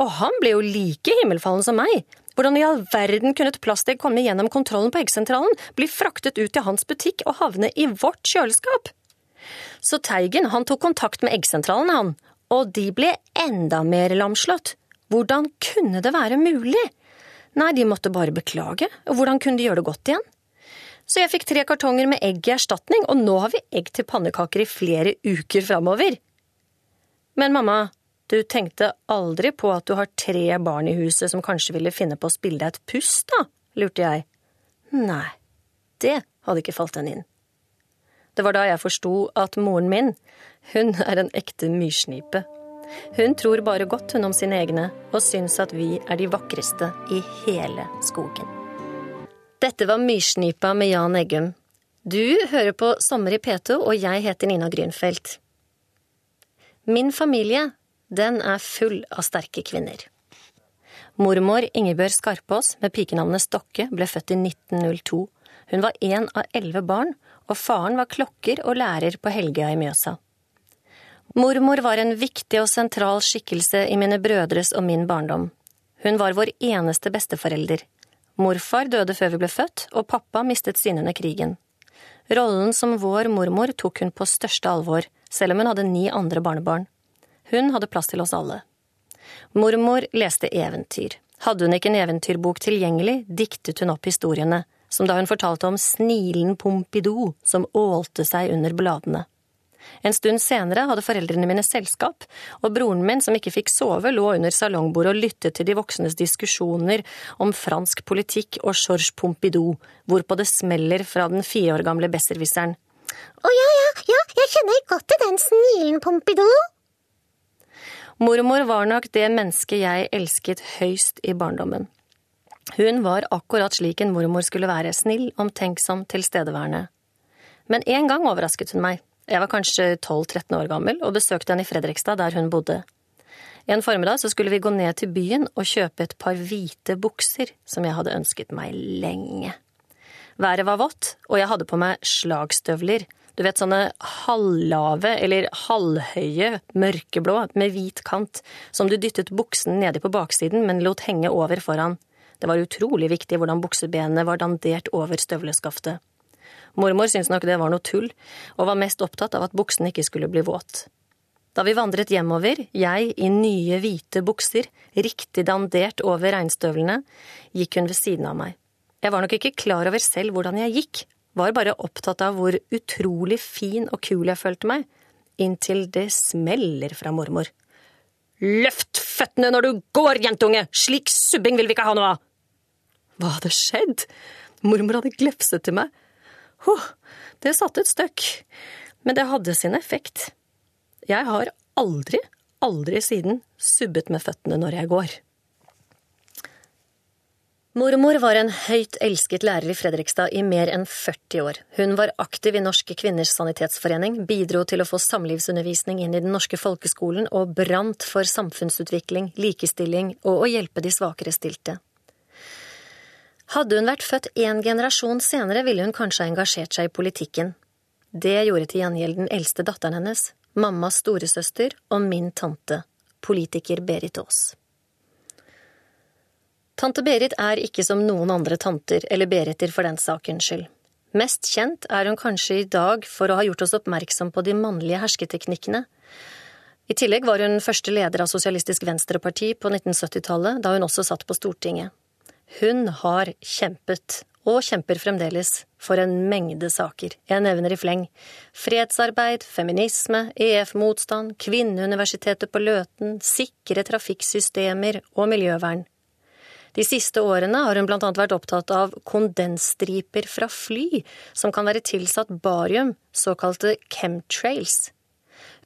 Og 0.00 0.10
han 0.18 0.36
ble 0.42 0.54
jo 0.56 0.62
like 0.64 1.14
himmelfallen 1.20 1.64
som 1.66 1.78
meg. 1.78 2.04
Hvordan 2.34 2.58
i 2.58 2.64
all 2.66 2.82
verden 2.90 3.34
kunne 3.36 3.52
et 3.54 3.60
plastegg 3.62 4.00
komme 4.02 4.24
gjennom 4.24 4.50
kontrollen 4.50 4.90
på 4.90 5.04
eggsentralen, 5.04 5.54
bli 5.78 5.86
fraktet 5.90 6.38
ut 6.40 6.50
til 6.50 6.66
hans 6.66 6.86
butikk 6.88 7.22
og 7.28 7.38
havne 7.38 7.70
i 7.78 7.86
vårt 7.86 8.26
kjøleskap? 8.26 8.90
Så 9.84 10.00
Teigen 10.02 10.50
han 10.50 10.66
tok 10.66 10.82
kontakt 10.82 11.22
med 11.22 11.34
eggsentralen, 11.36 11.92
han, 11.94 12.12
og 12.50 12.72
de 12.74 12.88
ble 12.96 13.12
enda 13.38 13.84
mer 13.86 14.14
lamslått. 14.16 14.74
Hvordan 15.12 15.50
kunne 15.62 16.02
det 16.02 16.14
være 16.14 16.40
mulig? 16.40 16.82
Nei, 17.54 17.70
de 17.76 17.86
måtte 17.86 18.10
bare 18.10 18.34
beklage, 18.34 18.88
og 19.06 19.18
hvordan 19.18 19.38
kunne 19.38 19.60
de 19.60 19.68
gjøre 19.68 19.78
det 19.82 19.86
godt 19.86 20.10
igjen? 20.10 20.24
Så 21.06 21.20
jeg 21.20 21.30
fikk 21.34 21.44
tre 21.46 21.62
kartonger 21.68 22.08
med 22.10 22.22
egg 22.24 22.48
i 22.48 22.54
erstatning, 22.56 23.04
og 23.06 23.20
nå 23.20 23.36
har 23.44 23.52
vi 23.52 23.60
egg 23.78 23.92
til 23.94 24.08
pannekaker 24.08 24.64
i 24.64 24.68
flere 24.68 25.14
uker 25.22 25.66
framover. 25.66 26.16
Men 27.38 27.54
mamma, 27.54 27.92
du 28.26 28.42
tenkte 28.42 28.92
aldri 29.12 29.52
på 29.52 29.70
at 29.74 29.86
du 29.86 29.94
har 29.98 30.08
tre 30.20 30.46
barn 30.58 30.88
i 30.88 30.96
huset 30.96 31.30
som 31.32 31.42
kanskje 31.44 31.76
ville 31.76 31.92
finne 31.92 32.16
på 32.16 32.30
å 32.30 32.34
spille 32.34 32.60
deg 32.62 32.74
et 32.74 32.86
puss, 32.90 33.22
da? 33.28 33.44
lurte 33.76 34.04
jeg. 34.04 34.24
Nei, 34.94 35.28
det 36.00 36.22
hadde 36.46 36.62
ikke 36.62 36.76
falt 36.76 36.96
henne 36.98 37.16
inn. 37.18 37.24
Det 38.34 38.42
var 38.42 38.56
da 38.56 38.64
jeg 38.66 38.82
forsto 38.82 39.14
at 39.38 39.58
moren 39.60 39.90
min, 39.90 40.12
hun 40.72 40.94
er 41.04 41.20
en 41.20 41.30
ekte 41.36 41.68
myrsnipe. 41.70 42.44
Hun 43.16 43.34
tror 43.38 43.62
bare 43.66 43.86
godt 43.90 44.16
hun 44.16 44.28
om 44.28 44.34
sine 44.34 44.58
egne, 44.62 44.88
og 45.12 45.22
syns 45.22 45.58
at 45.62 45.72
vi 45.74 45.96
er 45.98 46.18
de 46.20 46.28
vakreste 46.30 46.90
i 47.14 47.20
hele 47.44 47.86
skogen. 48.04 48.48
Dette 49.62 49.86
var 49.88 50.02
Myrsnipa 50.02 50.74
med 50.76 50.90
Jan 50.90 51.16
Eggum. 51.16 51.52
Du 52.04 52.36
hører 52.50 52.74
på 52.76 52.90
Sommer 53.00 53.32
i 53.32 53.40
P2, 53.40 53.78
og 53.80 53.94
jeg 53.96 54.24
heter 54.26 54.50
Nina 54.50 54.68
Grünfeldt. 54.68 55.38
Min 56.84 57.12
familie, 57.16 57.70
den 58.16 58.40
er 58.42 58.62
full 58.62 59.02
av 59.10 59.26
sterke 59.26 59.64
kvinner. 59.66 60.06
Mormor 61.20 61.66
Ingebjørg 61.70 62.16
Skarpaas 62.16 62.74
med 62.82 62.92
pikenavnet 62.94 63.44
Stokke 63.44 63.86
ble 63.92 64.06
født 64.10 64.34
i 64.34 64.38
1902. 64.40 65.20
Hun 65.70 65.82
var 65.84 65.96
én 66.02 66.26
av 66.34 66.48
elleve 66.54 66.82
barn, 66.86 67.14
og 67.46 67.58
faren 67.60 67.98
var 68.00 68.10
klokker 68.10 68.62
og 68.64 68.78
lærer 68.80 69.18
på 69.22 69.32
Helgøya 69.32 69.72
i 69.74 69.78
Mjøsa. 69.78 70.16
Mormor 71.38 71.80
var 71.82 71.98
en 71.98 72.14
viktig 72.18 72.60
og 72.60 72.70
sentral 72.70 73.22
skikkelse 73.24 73.84
i 73.90 73.98
mine 73.98 74.20
brødres 74.22 74.72
og 74.76 74.84
min 74.86 75.06
barndom. 75.10 75.48
Hun 76.04 76.18
var 76.20 76.36
vår 76.36 76.52
eneste 76.62 77.10
besteforelder. 77.10 77.82
Morfar 78.36 78.90
døde 78.90 79.14
før 79.14 79.32
vi 79.34 79.40
ble 79.44 79.50
født, 79.50 79.86
og 79.94 80.08
pappa 80.10 80.42
mistet 80.46 80.78
sine 80.78 81.02
under 81.02 81.14
krigen. 81.16 81.56
Rollen 82.30 82.72
som 82.76 82.96
vår 82.98 83.30
mormor 83.32 83.72
tok 83.76 84.02
hun 84.02 84.10
på 84.10 84.26
største 84.28 84.70
alvor, 84.70 85.06
selv 85.30 85.54
om 85.54 85.62
hun 85.62 85.70
hadde 85.70 85.86
ni 85.88 86.08
andre 86.10 86.42
barnebarn. 86.44 86.86
Hun 87.50 87.72
hadde 87.74 87.90
plass 87.90 88.10
til 88.10 88.22
oss 88.24 88.34
alle. 88.36 88.62
Mormor 89.52 90.06
leste 90.12 90.48
eventyr. 90.48 91.18
Hadde 91.44 91.66
hun 91.66 91.76
ikke 91.76 91.90
en 91.90 92.00
eventyrbok 92.00 92.60
tilgjengelig, 92.62 93.24
diktet 93.28 93.82
hun 93.82 93.92
opp 93.92 94.06
historiene, 94.08 94.64
som 94.88 95.08
da 95.08 95.18
hun 95.18 95.28
fortalte 95.28 95.68
om 95.68 95.78
snilen 95.80 96.56
Pompidou 96.56 97.34
som 97.44 97.66
ålte 97.76 98.24
seg 98.24 98.52
under 98.54 98.74
bladene. 98.76 99.24
En 100.00 100.14
stund 100.16 100.40
senere 100.40 100.86
hadde 100.88 101.04
foreldrene 101.04 101.48
mine 101.48 101.64
selskap, 101.64 102.24
og 102.62 102.72
broren 102.72 103.02
min, 103.04 103.20
som 103.24 103.36
ikke 103.36 103.52
fikk 103.52 103.72
sove, 103.72 104.12
lå 104.14 104.30
under 104.32 104.54
salongbordet 104.54 105.12
og 105.12 105.20
lyttet 105.20 105.58
til 105.58 105.68
de 105.68 105.76
voksnes 105.76 106.16
diskusjoner 106.16 107.04
om 107.44 107.52
fransk 107.52 108.04
politikk 108.08 108.62
og 108.62 108.72
Georges 108.72 109.12
Pompidou, 109.12 109.74
hvorpå 110.08 110.38
det 110.40 110.48
smeller 110.48 111.04
fra 111.08 111.28
den 111.32 111.44
fire 111.44 111.76
år 111.76 111.84
gamle 111.86 112.08
besserwisseren. 112.12 112.76
Å 113.44 113.52
ja, 113.52 113.68
ja, 113.78 113.90
ja, 114.14 114.22
jeg 114.40 114.52
kjenner 114.56 114.86
godt 114.94 115.10
til 115.10 115.26
den 115.26 115.42
snilen 115.42 116.00
Pompidou. 116.04 116.54
Mormor 118.22 118.62
var 118.68 118.86
nok 118.86 119.08
det 119.10 119.26
mennesket 119.34 119.80
jeg 119.80 120.08
elsket 120.14 120.60
høyst 120.76 121.18
i 121.26 121.32
barndommen. 121.34 121.88
Hun 122.76 123.02
var 123.02 123.26
akkurat 123.34 123.74
slik 123.74 124.00
en 124.00 124.12
mormor 124.14 124.44
skulle 124.46 124.70
være, 124.70 124.92
snill, 124.94 125.32
omtenksom, 125.36 126.04
tilstedeværende. 126.06 126.86
Men 127.66 127.82
en 127.90 128.06
gang 128.08 128.28
overrasket 128.30 128.70
hun 128.70 128.84
meg. 128.84 129.02
Jeg 129.26 129.40
var 129.42 129.50
kanskje 129.50 129.96
12–13 129.98 130.54
år 130.60 130.70
gammel 130.70 131.02
og 131.02 131.16
besøkte 131.16 131.50
henne 131.52 131.64
i 131.64 131.68
Fredrikstad, 131.68 132.20
der 132.20 132.36
hun 132.38 132.52
bodde. 132.54 132.84
En 133.66 133.82
formiddag 133.82 134.20
så 134.20 134.30
skulle 134.30 134.52
vi 134.52 134.62
gå 134.62 134.70
ned 134.70 134.94
til 135.00 135.10
byen 135.10 135.48
og 135.56 135.66
kjøpe 135.66 136.06
et 136.06 136.14
par 136.20 136.38
hvite 136.38 136.94
bukser 137.00 137.50
som 137.66 137.84
jeg 137.84 137.96
hadde 137.96 138.14
ønsket 138.14 138.54
meg 138.54 138.76
lenge. 138.76 139.56
Været 140.38 140.66
var 140.66 140.78
vått, 140.78 141.16
og 141.26 141.40
jeg 141.40 141.50
hadde 141.50 141.66
på 141.66 141.78
meg 141.80 141.98
slagstøvler, 142.04 143.08
du 143.34 143.42
vet 143.42 143.58
sånne 143.58 143.88
halvlave 143.98 145.16
eller 145.18 145.48
halvhøye, 145.66 146.60
mørkeblå 146.78 147.36
med 147.58 147.74
hvit 147.74 148.04
kant, 148.06 148.42
som 148.70 148.90
du 148.90 148.94
dyttet 148.94 149.32
buksen 149.34 149.80
nedi 149.82 150.02
på 150.02 150.12
baksiden, 150.14 150.66
men 150.68 150.84
lot 150.86 151.02
henge 151.08 151.32
over 151.34 151.62
foran. 151.62 151.98
Det 152.38 152.50
var 152.50 152.62
utrolig 152.62 153.10
viktig 153.10 153.40
hvordan 153.40 153.62
buksebenene 153.64 154.26
var 154.28 154.38
dandert 154.42 154.90
over 154.94 155.18
støvleskaftet. 155.18 155.98
Mormor 156.78 157.10
syntes 157.10 157.30
nok 157.30 157.46
det 157.46 157.58
var 157.58 157.70
noe 157.70 157.82
tull, 157.82 158.10
og 158.58 158.68
var 158.70 158.78
mest 158.78 159.02
opptatt 159.02 159.34
av 159.38 159.46
at 159.46 159.54
buksen 159.54 159.90
ikke 159.90 160.06
skulle 160.06 160.30
bli 160.30 160.42
våt. 160.46 160.86
Da 161.54 161.62
vi 161.62 161.74
vandret 161.78 162.10
hjemover, 162.10 162.64
jeg 162.74 163.12
i 163.14 163.30
nye, 163.30 163.78
hvite 163.82 164.24
bukser, 164.26 164.66
riktig 164.94 165.44
dandert 165.46 166.02
over 166.02 166.34
regnstøvlene, 166.34 167.00
gikk 167.54 167.78
hun 167.78 167.90
ved 167.90 167.98
siden 167.98 168.30
av 168.30 168.38
meg. 168.38 168.56
Jeg 169.04 169.12
var 169.14 169.22
nok 169.22 169.36
ikke 169.36 169.54
klar 169.54 169.86
over 169.86 170.02
selv 170.02 170.34
hvordan 170.34 170.58
jeg 170.64 170.74
gikk, 170.80 171.04
var 171.38 171.54
bare 171.56 171.74
opptatt 171.82 172.22
av 172.24 172.38
hvor 172.38 172.56
utrolig 172.74 173.40
fin 173.42 173.88
og 173.90 174.00
kul 174.06 174.30
jeg 174.30 174.40
følte 174.40 174.70
meg, 174.70 174.86
inntil 175.40 175.86
det 175.90 176.08
smeller 176.14 176.94
fra 176.96 177.12
mormor. 177.14 177.50
Løft 178.42 179.00
føttene 179.00 179.50
når 179.54 179.66
du 179.66 179.82
går, 179.96 180.20
jentunge! 180.24 180.66
Slik 180.74 181.10
subbing 181.12 181.58
vil 181.58 181.70
vi 181.70 181.76
ikke 181.76 181.86
ha 181.86 181.96
noe 181.96 182.14
av! 182.14 182.22
Hva 183.22 183.36
hadde 183.36 183.52
skjedd? 183.54 184.06
Mormor 184.66 185.00
hadde 185.00 185.14
glefset 185.14 185.66
til 185.66 185.76
meg. 185.78 185.92
Huh, 186.66 186.86
det 187.44 187.54
satte 187.58 187.84
et 187.84 187.90
støkk, 187.90 188.24
men 189.04 189.18
det 189.18 189.28
hadde 189.30 189.54
sin 189.56 189.76
effekt. 189.78 190.30
Jeg 191.08 191.26
har 191.28 191.52
aldri, 191.78 192.18
aldri 192.64 193.02
siden 193.04 193.42
subbet 193.60 194.10
med 194.12 194.24
føttene 194.24 194.58
når 194.60 194.80
jeg 194.80 194.90
går. 194.92 195.14
Mormor 197.74 198.20
var 198.22 198.38
en 198.38 198.52
høyt 198.54 198.94
elsket 199.02 199.42
lærer 199.42 199.72
i 199.72 199.74
Fredrikstad 199.74 200.30
i 200.30 200.44
mer 200.46 200.70
enn 200.70 200.84
40 200.86 201.40
år. 201.42 201.56
Hun 201.74 201.96
var 201.98 202.12
aktiv 202.22 202.54
i 202.54 202.62
Norske 202.62 202.94
kvinners 202.94 203.32
sanitetsforening, 203.34 204.20
bidro 204.28 204.62
til 204.62 204.84
å 204.84 204.86
få 204.86 205.00
samlivsundervisning 205.02 206.04
inn 206.04 206.14
i 206.14 206.20
den 206.22 206.30
norske 206.30 206.54
folkeskolen 206.54 207.26
og 207.34 207.56
brant 207.58 208.06
for 208.06 208.30
samfunnsutvikling, 208.30 209.32
likestilling 209.34 210.14
og 210.22 210.46
å 210.46 210.52
hjelpe 210.52 210.86
de 210.86 210.94
svakere 210.94 211.34
stilte. 211.34 211.80
Hadde 213.58 213.82
hun 213.82 213.90
vært 213.90 214.06
født 214.06 214.32
én 214.38 214.62
generasjon 214.62 215.18
senere, 215.18 215.66
ville 215.66 215.82
hun 215.82 215.98
kanskje 215.98 216.22
ha 216.22 216.30
engasjert 216.30 216.78
seg 216.78 216.92
i 216.92 216.96
politikken. 217.02 217.56
Det 218.14 218.38
gjorde 218.46 218.70
til 218.70 218.86
gjengjeld 218.86 219.24
den 219.24 219.32
eldste 219.34 219.66
datteren 219.66 219.98
hennes, 219.98 220.28
mammas 220.54 221.02
storesøster 221.02 221.74
og 221.90 222.06
min 222.06 222.30
tante, 222.30 222.84
politiker 223.18 223.82
Berit 223.82 224.22
Aas. 224.22 224.52
Tante 226.74 227.04
Berit 227.06 227.36
er 227.38 227.60
ikke 227.62 227.84
som 227.86 228.02
noen 228.02 228.32
andre 228.34 228.58
tanter 228.58 229.04
eller 229.10 229.30
Beriter 229.30 229.70
for 229.70 229.86
den 229.86 229.98
sakens 230.00 230.48
skyld. 230.48 230.66
Mest 231.14 231.46
kjent 231.46 231.86
er 231.94 232.08
hun 232.10 232.18
kanskje 232.18 232.56
i 232.64 232.66
dag 232.66 233.04
for 233.06 233.30
å 233.30 233.36
ha 233.38 233.44
gjort 233.46 233.62
oss 233.62 233.76
oppmerksom 233.78 234.32
på 234.34 234.42
de 234.42 234.56
mannlige 234.58 234.98
hersketeknikkene. 235.04 235.84
I 236.90 236.96
tillegg 236.98 237.24
var 237.24 237.40
hun 237.40 237.60
første 237.62 237.94
leder 237.94 238.24
av 238.24 238.28
Sosialistisk 238.28 238.82
Venstreparti 238.84 239.52
på 239.54 239.70
1970-tallet, 239.70 240.58
da 240.60 240.74
hun 240.74 240.84
også 240.84 241.06
satt 241.06 241.22
på 241.24 241.36
Stortinget. 241.38 241.94
Hun 242.58 242.88
har 243.04 243.30
kjempet, 243.38 244.24
og 244.44 244.60
kjemper 244.66 244.98
fremdeles, 245.00 245.62
for 245.80 246.02
en 246.02 246.12
mengde 246.28 246.68
saker. 246.68 247.14
Jeg 247.30 247.44
nevner 247.46 247.72
i 247.72 247.78
fleng 247.80 248.04
fredsarbeid, 248.52 249.46
feminisme, 249.46 250.26
EF-motstand, 250.36 251.38
kvinneuniversitetet 251.40 252.52
på 252.52 252.60
Løten, 252.60 253.16
sikre 253.24 253.86
trafikksystemer 253.86 255.00
og 255.14 255.30
miljøvern. 255.32 255.86
De 256.74 256.82
siste 256.82 257.22
årene 257.22 257.60
har 257.66 257.78
hun 257.78 257.86
annet 257.86 258.18
vært 258.18 258.34
opptatt 258.34 258.72
av 258.74 258.94
kondensstriper 259.06 260.26
fra 260.26 260.48
fly 260.50 261.04
som 261.32 261.52
kan 261.54 261.68
være 261.68 261.84
tilsatt 261.86 262.32
barium, 262.42 262.94
såkalte 263.14 263.76
chemtrails. 263.94 264.90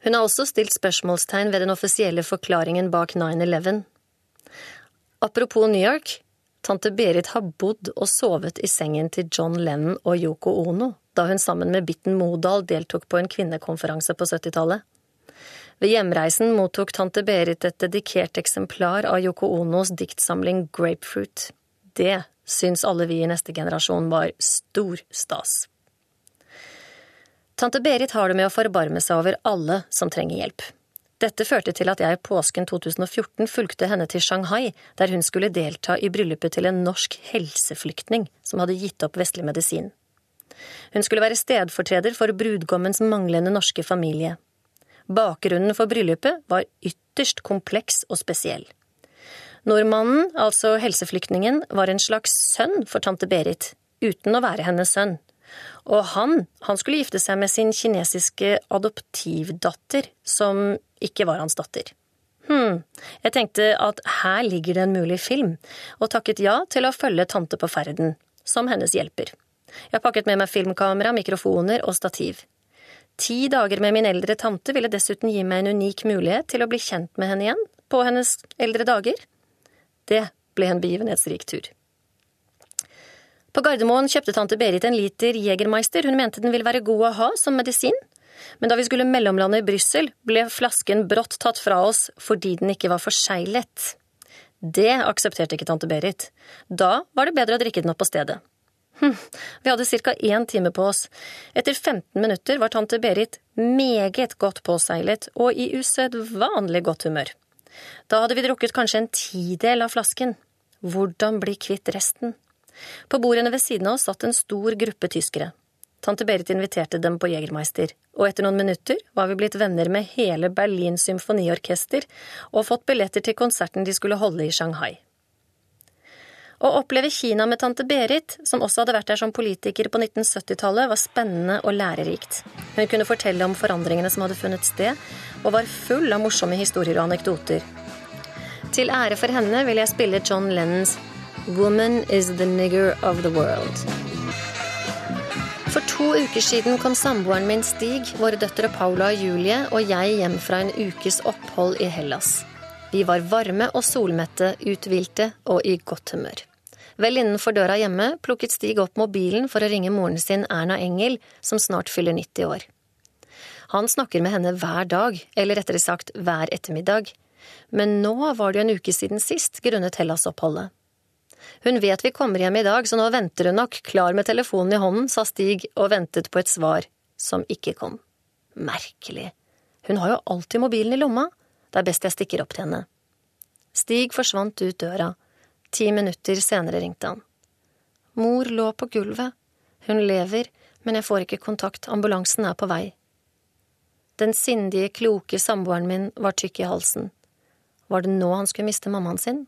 Hun 0.05 0.15
har 0.15 0.27
også 0.27 0.47
stilt 0.47 0.77
spørsmålstegn 0.77 1.50
ved 1.53 1.65
den 1.65 1.73
offisielle 1.73 2.23
forklaringen 2.23 2.91
bak 2.93 3.17
9-11. 3.17 3.83
Apropos 5.25 5.67
New 5.67 5.81
York, 5.83 6.21
tante 6.62 6.93
Berit 6.95 7.33
har 7.33 7.49
bodd 7.59 7.91
og 7.97 8.07
sovet 8.07 8.61
i 8.62 8.69
sengen 8.71 9.09
til 9.11 9.27
John 9.33 9.57
Lennon 9.59 9.97
og 10.05 10.21
Yoko 10.21 10.53
Ono 10.69 10.93
da 11.19 11.25
hun 11.27 11.41
sammen 11.43 11.73
med 11.75 11.88
Bitten 11.88 12.15
Modal 12.15 12.62
deltok 12.69 13.09
på 13.11 13.19
en 13.19 13.27
kvinnekonferanse 13.27 14.15
på 14.15 14.29
70-tallet. 14.29 14.85
Ved 15.79 15.93
hjemreisen 15.93 16.57
mottok 16.59 16.91
tante 16.93 17.23
Berit 17.23 17.65
et 17.65 17.79
dedikert 17.79 18.39
eksemplar 18.41 19.07
av 19.07 19.21
Yoko 19.23 19.47
Onos 19.61 19.93
diktsamling 19.95 20.67
Grapefruit. 20.75 21.53
Det 21.95 22.23
syns 22.49 22.83
alle 22.85 23.07
vi 23.07 23.21
i 23.23 23.29
neste 23.31 23.55
generasjon 23.55 24.09
var 24.11 24.33
stor 24.43 24.99
stas. 25.11 25.69
Tante 27.55 27.81
Berit 27.83 28.11
har 28.15 28.31
det 28.31 28.39
med 28.39 28.49
å 28.49 28.55
forbarme 28.55 29.03
seg 29.03 29.21
over 29.21 29.39
alle 29.47 29.85
som 29.91 30.11
trenger 30.11 30.43
hjelp. 30.43 30.67
Dette 31.19 31.47
førte 31.47 31.75
til 31.75 31.91
at 31.91 32.03
jeg 32.03 32.21
påsken 32.27 32.67
2014 32.71 33.51
fulgte 33.51 33.87
henne 33.91 34.07
til 34.11 34.23
Shanghai, 34.23 34.73
der 34.99 35.11
hun 35.11 35.25
skulle 35.27 35.51
delta 35.51 35.97
i 35.99 36.11
bryllupet 36.15 36.55
til 36.55 36.71
en 36.71 36.85
norsk 36.87 37.19
helseflyktning 37.33 38.29
som 38.47 38.63
hadde 38.63 38.79
gitt 38.79 39.03
opp 39.07 39.19
vestlig 39.19 39.47
medisin. 39.47 39.91
Hun 40.95 41.07
skulle 41.07 41.23
være 41.23 41.39
stedfortreder 41.39 42.15
for 42.19 42.35
brudgommens 42.35 43.03
manglende 43.03 43.51
norske 43.55 43.83
familie. 43.87 44.37
Bakgrunnen 45.09 45.75
for 45.77 45.88
bryllupet 45.91 46.43
var 46.53 46.67
ytterst 46.85 47.41
kompleks 47.47 48.05
og 48.09 48.21
spesiell. 48.21 48.67
Nordmannen, 49.69 50.31
altså 50.38 50.77
helseflyktningen, 50.81 51.62
var 51.75 51.91
en 51.91 52.00
slags 52.00 52.35
sønn 52.55 52.85
for 52.88 53.05
tante 53.05 53.29
Berit, 53.29 53.73
uten 54.05 54.37
å 54.37 54.43
være 54.45 54.67
hennes 54.69 54.93
sønn. 54.95 55.17
Og 55.88 56.05
han, 56.12 56.45
han 56.69 56.81
skulle 56.81 57.00
gifte 57.00 57.21
seg 57.23 57.41
med 57.41 57.50
sin 57.53 57.73
kinesiske 57.73 58.59
adoptivdatter, 58.75 60.11
som 60.25 60.77
ikke 61.05 61.27
var 61.29 61.41
hans 61.43 61.57
datter. 61.59 61.95
Hm, 62.49 62.81
jeg 63.25 63.35
tenkte 63.35 63.73
at 63.77 64.00
her 64.23 64.41
ligger 64.45 64.79
det 64.79 64.87
en 64.87 64.97
mulig 64.97 65.19
film, 65.21 65.57
og 66.00 66.12
takket 66.12 66.41
ja 66.45 66.61
til 66.73 66.88
å 66.88 66.95
følge 66.97 67.29
tante 67.29 67.61
på 67.61 67.69
ferden, 67.69 68.15
som 68.45 68.69
hennes 68.73 68.95
hjelper. 68.97 69.35
Jeg 69.93 70.05
pakket 70.05 70.29
med 70.29 70.41
meg 70.41 70.53
filmkamera, 70.53 71.12
mikrofoner 71.17 71.85
og 71.85 71.97
stativ. 71.97 72.47
Ti 73.19 73.49
dager 73.51 73.81
med 73.83 73.97
min 73.97 74.07
eldre 74.07 74.37
tante 74.39 74.73
ville 74.77 74.91
dessuten 74.93 75.33
gi 75.33 75.43
meg 75.43 75.65
en 75.65 75.79
unik 75.79 76.05
mulighet 76.07 76.47
til 76.53 76.63
å 76.63 76.69
bli 76.71 76.79
kjent 76.79 77.11
med 77.19 77.33
henne 77.33 77.49
igjen 77.49 77.65
på 77.91 78.03
hennes 78.07 78.37
eldre 78.63 78.87
dager. 78.87 79.19
Det 80.07 80.29
ble 80.55 80.69
en 80.71 80.83
begivenhetsrik 80.83 81.43
tur. 81.51 81.67
På 83.51 83.65
Gardermoen 83.65 84.07
kjøpte 84.13 84.35
tante 84.37 84.59
Berit 84.61 84.85
en 84.87 84.95
liter 84.95 85.35
Jegermeister, 85.35 86.07
hun 86.07 86.19
mente 86.21 86.43
den 86.45 86.55
ville 86.55 86.67
være 86.67 86.85
god 86.87 87.07
å 87.09 87.15
ha 87.17 87.29
som 87.41 87.57
medisin. 87.59 87.97
Men 88.63 88.71
da 88.71 88.77
vi 88.79 88.85
skulle 88.87 89.09
mellomlande 89.09 89.59
i 89.59 89.67
Brussel, 89.67 90.13
ble 90.23 90.45
flasken 90.53 91.09
brått 91.11 91.41
tatt 91.43 91.59
fra 91.59 91.81
oss 91.89 92.07
fordi 92.23 92.55
den 92.61 92.71
ikke 92.75 92.93
var 92.93 93.03
forseglet. 93.03 93.97
Det 94.59 94.93
aksepterte 94.95 95.59
ikke 95.59 95.67
tante 95.67 95.91
Berit. 95.91 96.29
Da 96.69 97.03
var 97.19 97.27
det 97.27 97.35
bedre 97.35 97.59
å 97.59 97.63
drikke 97.65 97.83
den 97.83 97.91
opp 97.91 97.99
på 98.03 98.07
stedet. 98.07 98.39
Hm, 99.00 99.14
vi 99.62 99.71
hadde 99.71 99.85
ca. 99.85 100.14
én 100.14 100.47
time 100.47 100.71
på 100.71 100.83
oss. 100.83 101.09
Etter 101.55 101.75
15 101.75 102.23
minutter 102.23 102.59
var 102.59 102.69
tante 102.69 102.99
Berit 102.99 103.38
meget 103.55 104.38
godt 104.38 104.62
påseilet 104.62 105.28
og 105.35 105.52
i 105.52 105.71
usedvanlig 105.78 106.83
godt 106.83 107.07
humør. 107.07 107.31
Da 108.07 108.21
hadde 108.23 108.35
vi 108.35 108.43
drukket 108.43 108.75
kanskje 108.75 109.05
en 109.05 109.09
tidel 109.14 109.87
av 109.87 109.95
flasken. 109.95 110.35
Hvordan 110.83 111.38
bli 111.43 111.55
kvitt 111.55 111.88
resten? 111.95 112.35
På 113.09 113.19
bordene 113.19 113.50
ved 113.50 113.62
siden 113.62 113.87
av 113.87 113.99
oss 113.99 114.07
satt 114.07 114.25
en 114.25 114.35
stor 114.35 114.75
gruppe 114.78 115.11
tyskere. 115.11 115.52
Tante 116.00 116.25
Berit 116.25 116.50
inviterte 116.50 116.99
dem 117.02 117.19
på 117.19 117.31
Jegermeister, 117.31 117.90
og 118.14 118.28
etter 118.28 118.47
noen 118.47 118.59
minutter 118.61 119.00
var 119.19 119.26
vi 119.31 119.38
blitt 119.40 119.59
venner 119.59 119.90
med 119.90 120.07
hele 120.14 120.50
Berlin 120.55 120.99
symfoniorkester 120.99 122.07
og 122.52 122.69
fått 122.71 122.87
billetter 122.87 123.25
til 123.25 123.35
konserten 123.38 123.87
de 123.87 123.95
skulle 123.95 124.19
holde 124.21 124.47
i 124.47 124.55
Shanghai. 124.55 124.95
Å 126.59 126.69
oppleve 126.81 127.07
Kina 127.15 127.45
med 127.47 127.61
tante 127.62 127.85
Berit, 127.87 128.35
som 128.43 128.65
også 128.67 128.83
hadde 128.83 128.95
vært 128.97 129.11
der 129.12 129.21
som 129.21 129.31
politiker 129.35 129.87
på 129.93 130.00
1970-tallet, 130.00 130.88
var 130.91 130.99
spennende 130.99 131.61
og 131.62 131.77
lærerikt. 131.77 132.41
Hun 132.75 132.88
kunne 132.91 133.07
fortelle 133.07 133.47
om 133.47 133.55
forandringene 133.55 134.11
som 134.11 134.25
hadde 134.25 134.38
funnet 134.41 134.67
sted, 134.67 134.99
og 135.45 135.55
var 135.55 135.71
full 135.71 136.11
av 136.11 136.25
morsomme 136.25 136.59
historier 136.59 136.99
og 136.99 137.07
anekdoter. 137.12 137.62
Til 138.75 138.91
ære 138.91 139.17
for 139.21 139.31
henne 139.31 139.62
vil 139.69 139.79
jeg 139.79 139.93
spille 139.93 140.23
John 140.25 140.50
Lennons 140.50 140.97
Woman 141.57 142.03
is 142.11 142.35
the 142.37 142.47
nigger 142.47 142.91
of 143.07 143.23
the 143.23 143.31
world. 143.31 143.87
For 145.71 145.81
to 145.87 146.11
uker 146.19 146.43
siden 146.43 146.77
kom 146.83 146.99
samboeren 146.99 147.47
min 147.47 147.62
Stig, 147.62 148.11
våre 148.19 148.41
døtre 148.41 148.69
Paula 148.75 149.12
og 149.15 149.23
Julie 149.23 149.62
og 149.71 149.87
jeg 149.87 150.19
hjem 150.19 150.37
fra 150.43 150.65
en 150.65 150.75
ukes 150.75 151.23
opphold 151.23 151.79
i 151.81 151.88
Hellas. 151.93 152.43
Vi 152.93 153.05
var 153.05 153.25
varme 153.31 153.71
og 153.77 153.85
solmette, 153.85 154.55
uthvilte 154.65 155.33
og 155.47 155.61
i 155.65 155.79
godt 155.85 156.17
humør. 156.17 156.48
Vel 156.99 157.21
innenfor 157.21 157.55
døra 157.55 157.76
hjemme 157.78 158.17
plukket 158.26 158.55
Stig 158.57 158.81
opp 158.83 158.99
mobilen 158.99 159.47
for 159.50 159.62
å 159.62 159.71
ringe 159.71 159.93
moren 159.95 160.19
sin 160.19 160.45
Erna 160.50 160.78
Engel, 160.83 161.21
som 161.40 161.61
snart 161.62 161.90
fyller 161.93 162.17
90 162.17 162.50
år. 162.50 162.67
Han 163.75 163.87
snakker 163.88 164.25
med 164.25 164.35
henne 164.35 164.55
hver 164.59 164.88
dag, 164.88 165.19
eller 165.37 165.61
rettere 165.61 165.81
sagt 165.83 166.11
hver 166.17 166.50
ettermiddag. 166.55 167.12
Men 167.71 168.00
nå 168.02 168.17
var 168.35 168.52
det 168.52 168.59
jo 168.59 168.64
en 168.67 168.75
uke 168.81 168.95
siden 168.97 169.23
sist, 169.23 169.61
grunnet 169.62 170.00
Hellas-oppholdet. 170.00 170.73
Hun 171.62 171.78
vet 171.81 172.02
vi 172.05 172.11
kommer 172.11 172.43
hjem 172.43 172.59
i 172.59 172.67
dag, 172.67 172.88
så 172.88 172.99
nå 172.99 173.07
venter 173.14 173.50
hun 173.50 173.61
nok, 173.61 173.78
klar 173.87 174.17
med 174.17 174.26
telefonen 174.26 174.75
i 174.75 174.83
hånden, 174.83 175.09
sa 175.12 175.25
Stig 175.28 175.69
og 175.76 175.93
ventet 175.95 176.33
på 176.33 176.43
et 176.43 176.50
svar 176.50 176.88
som 177.19 177.45
ikke 177.52 177.76
kom. 177.78 177.99
Merkelig. 178.59 179.31
Hun 179.87 180.00
har 180.02 180.17
jo 180.17 180.23
alltid 180.35 180.64
mobilen 180.64 180.97
i 180.97 181.00
lomma. 181.00 181.28
Det 181.71 181.81
er 181.81 181.87
best 181.87 182.05
jeg 182.09 182.17
stikker 182.17 182.43
opp 182.43 182.57
til 182.57 182.67
henne. 182.67 182.83
Stig 183.76 184.17
forsvant 184.17 184.59
ut 184.64 184.81
døra. 184.81 185.12
Ti 185.71 185.91
minutter 185.93 186.41
senere 186.43 186.81
ringte 186.81 187.13
han. 187.13 187.21
Mor 188.19 188.45
lå 188.45 188.73
på 188.73 188.87
gulvet. 188.87 189.33
Hun 189.87 190.01
lever, 190.07 190.49
men 190.83 190.99
jeg 190.99 191.05
får 191.05 191.25
ikke 191.25 191.43
kontakt, 191.45 191.89
ambulansen 191.89 192.49
er 192.49 192.57
på 192.59 192.67
vei. 192.71 192.95
Den 194.19 194.35
sindige, 194.35 194.89
kloke 194.89 195.39
samboeren 195.39 195.87
min 195.87 196.11
var 196.17 196.35
tykk 196.35 196.61
i 196.61 196.67
halsen. 196.67 197.11
Var 197.87 198.03
det 198.03 198.17
nå 198.17 198.33
han 198.35 198.49
skulle 198.51 198.67
miste 198.67 198.91
mammaen 198.91 199.21
sin? 199.23 199.45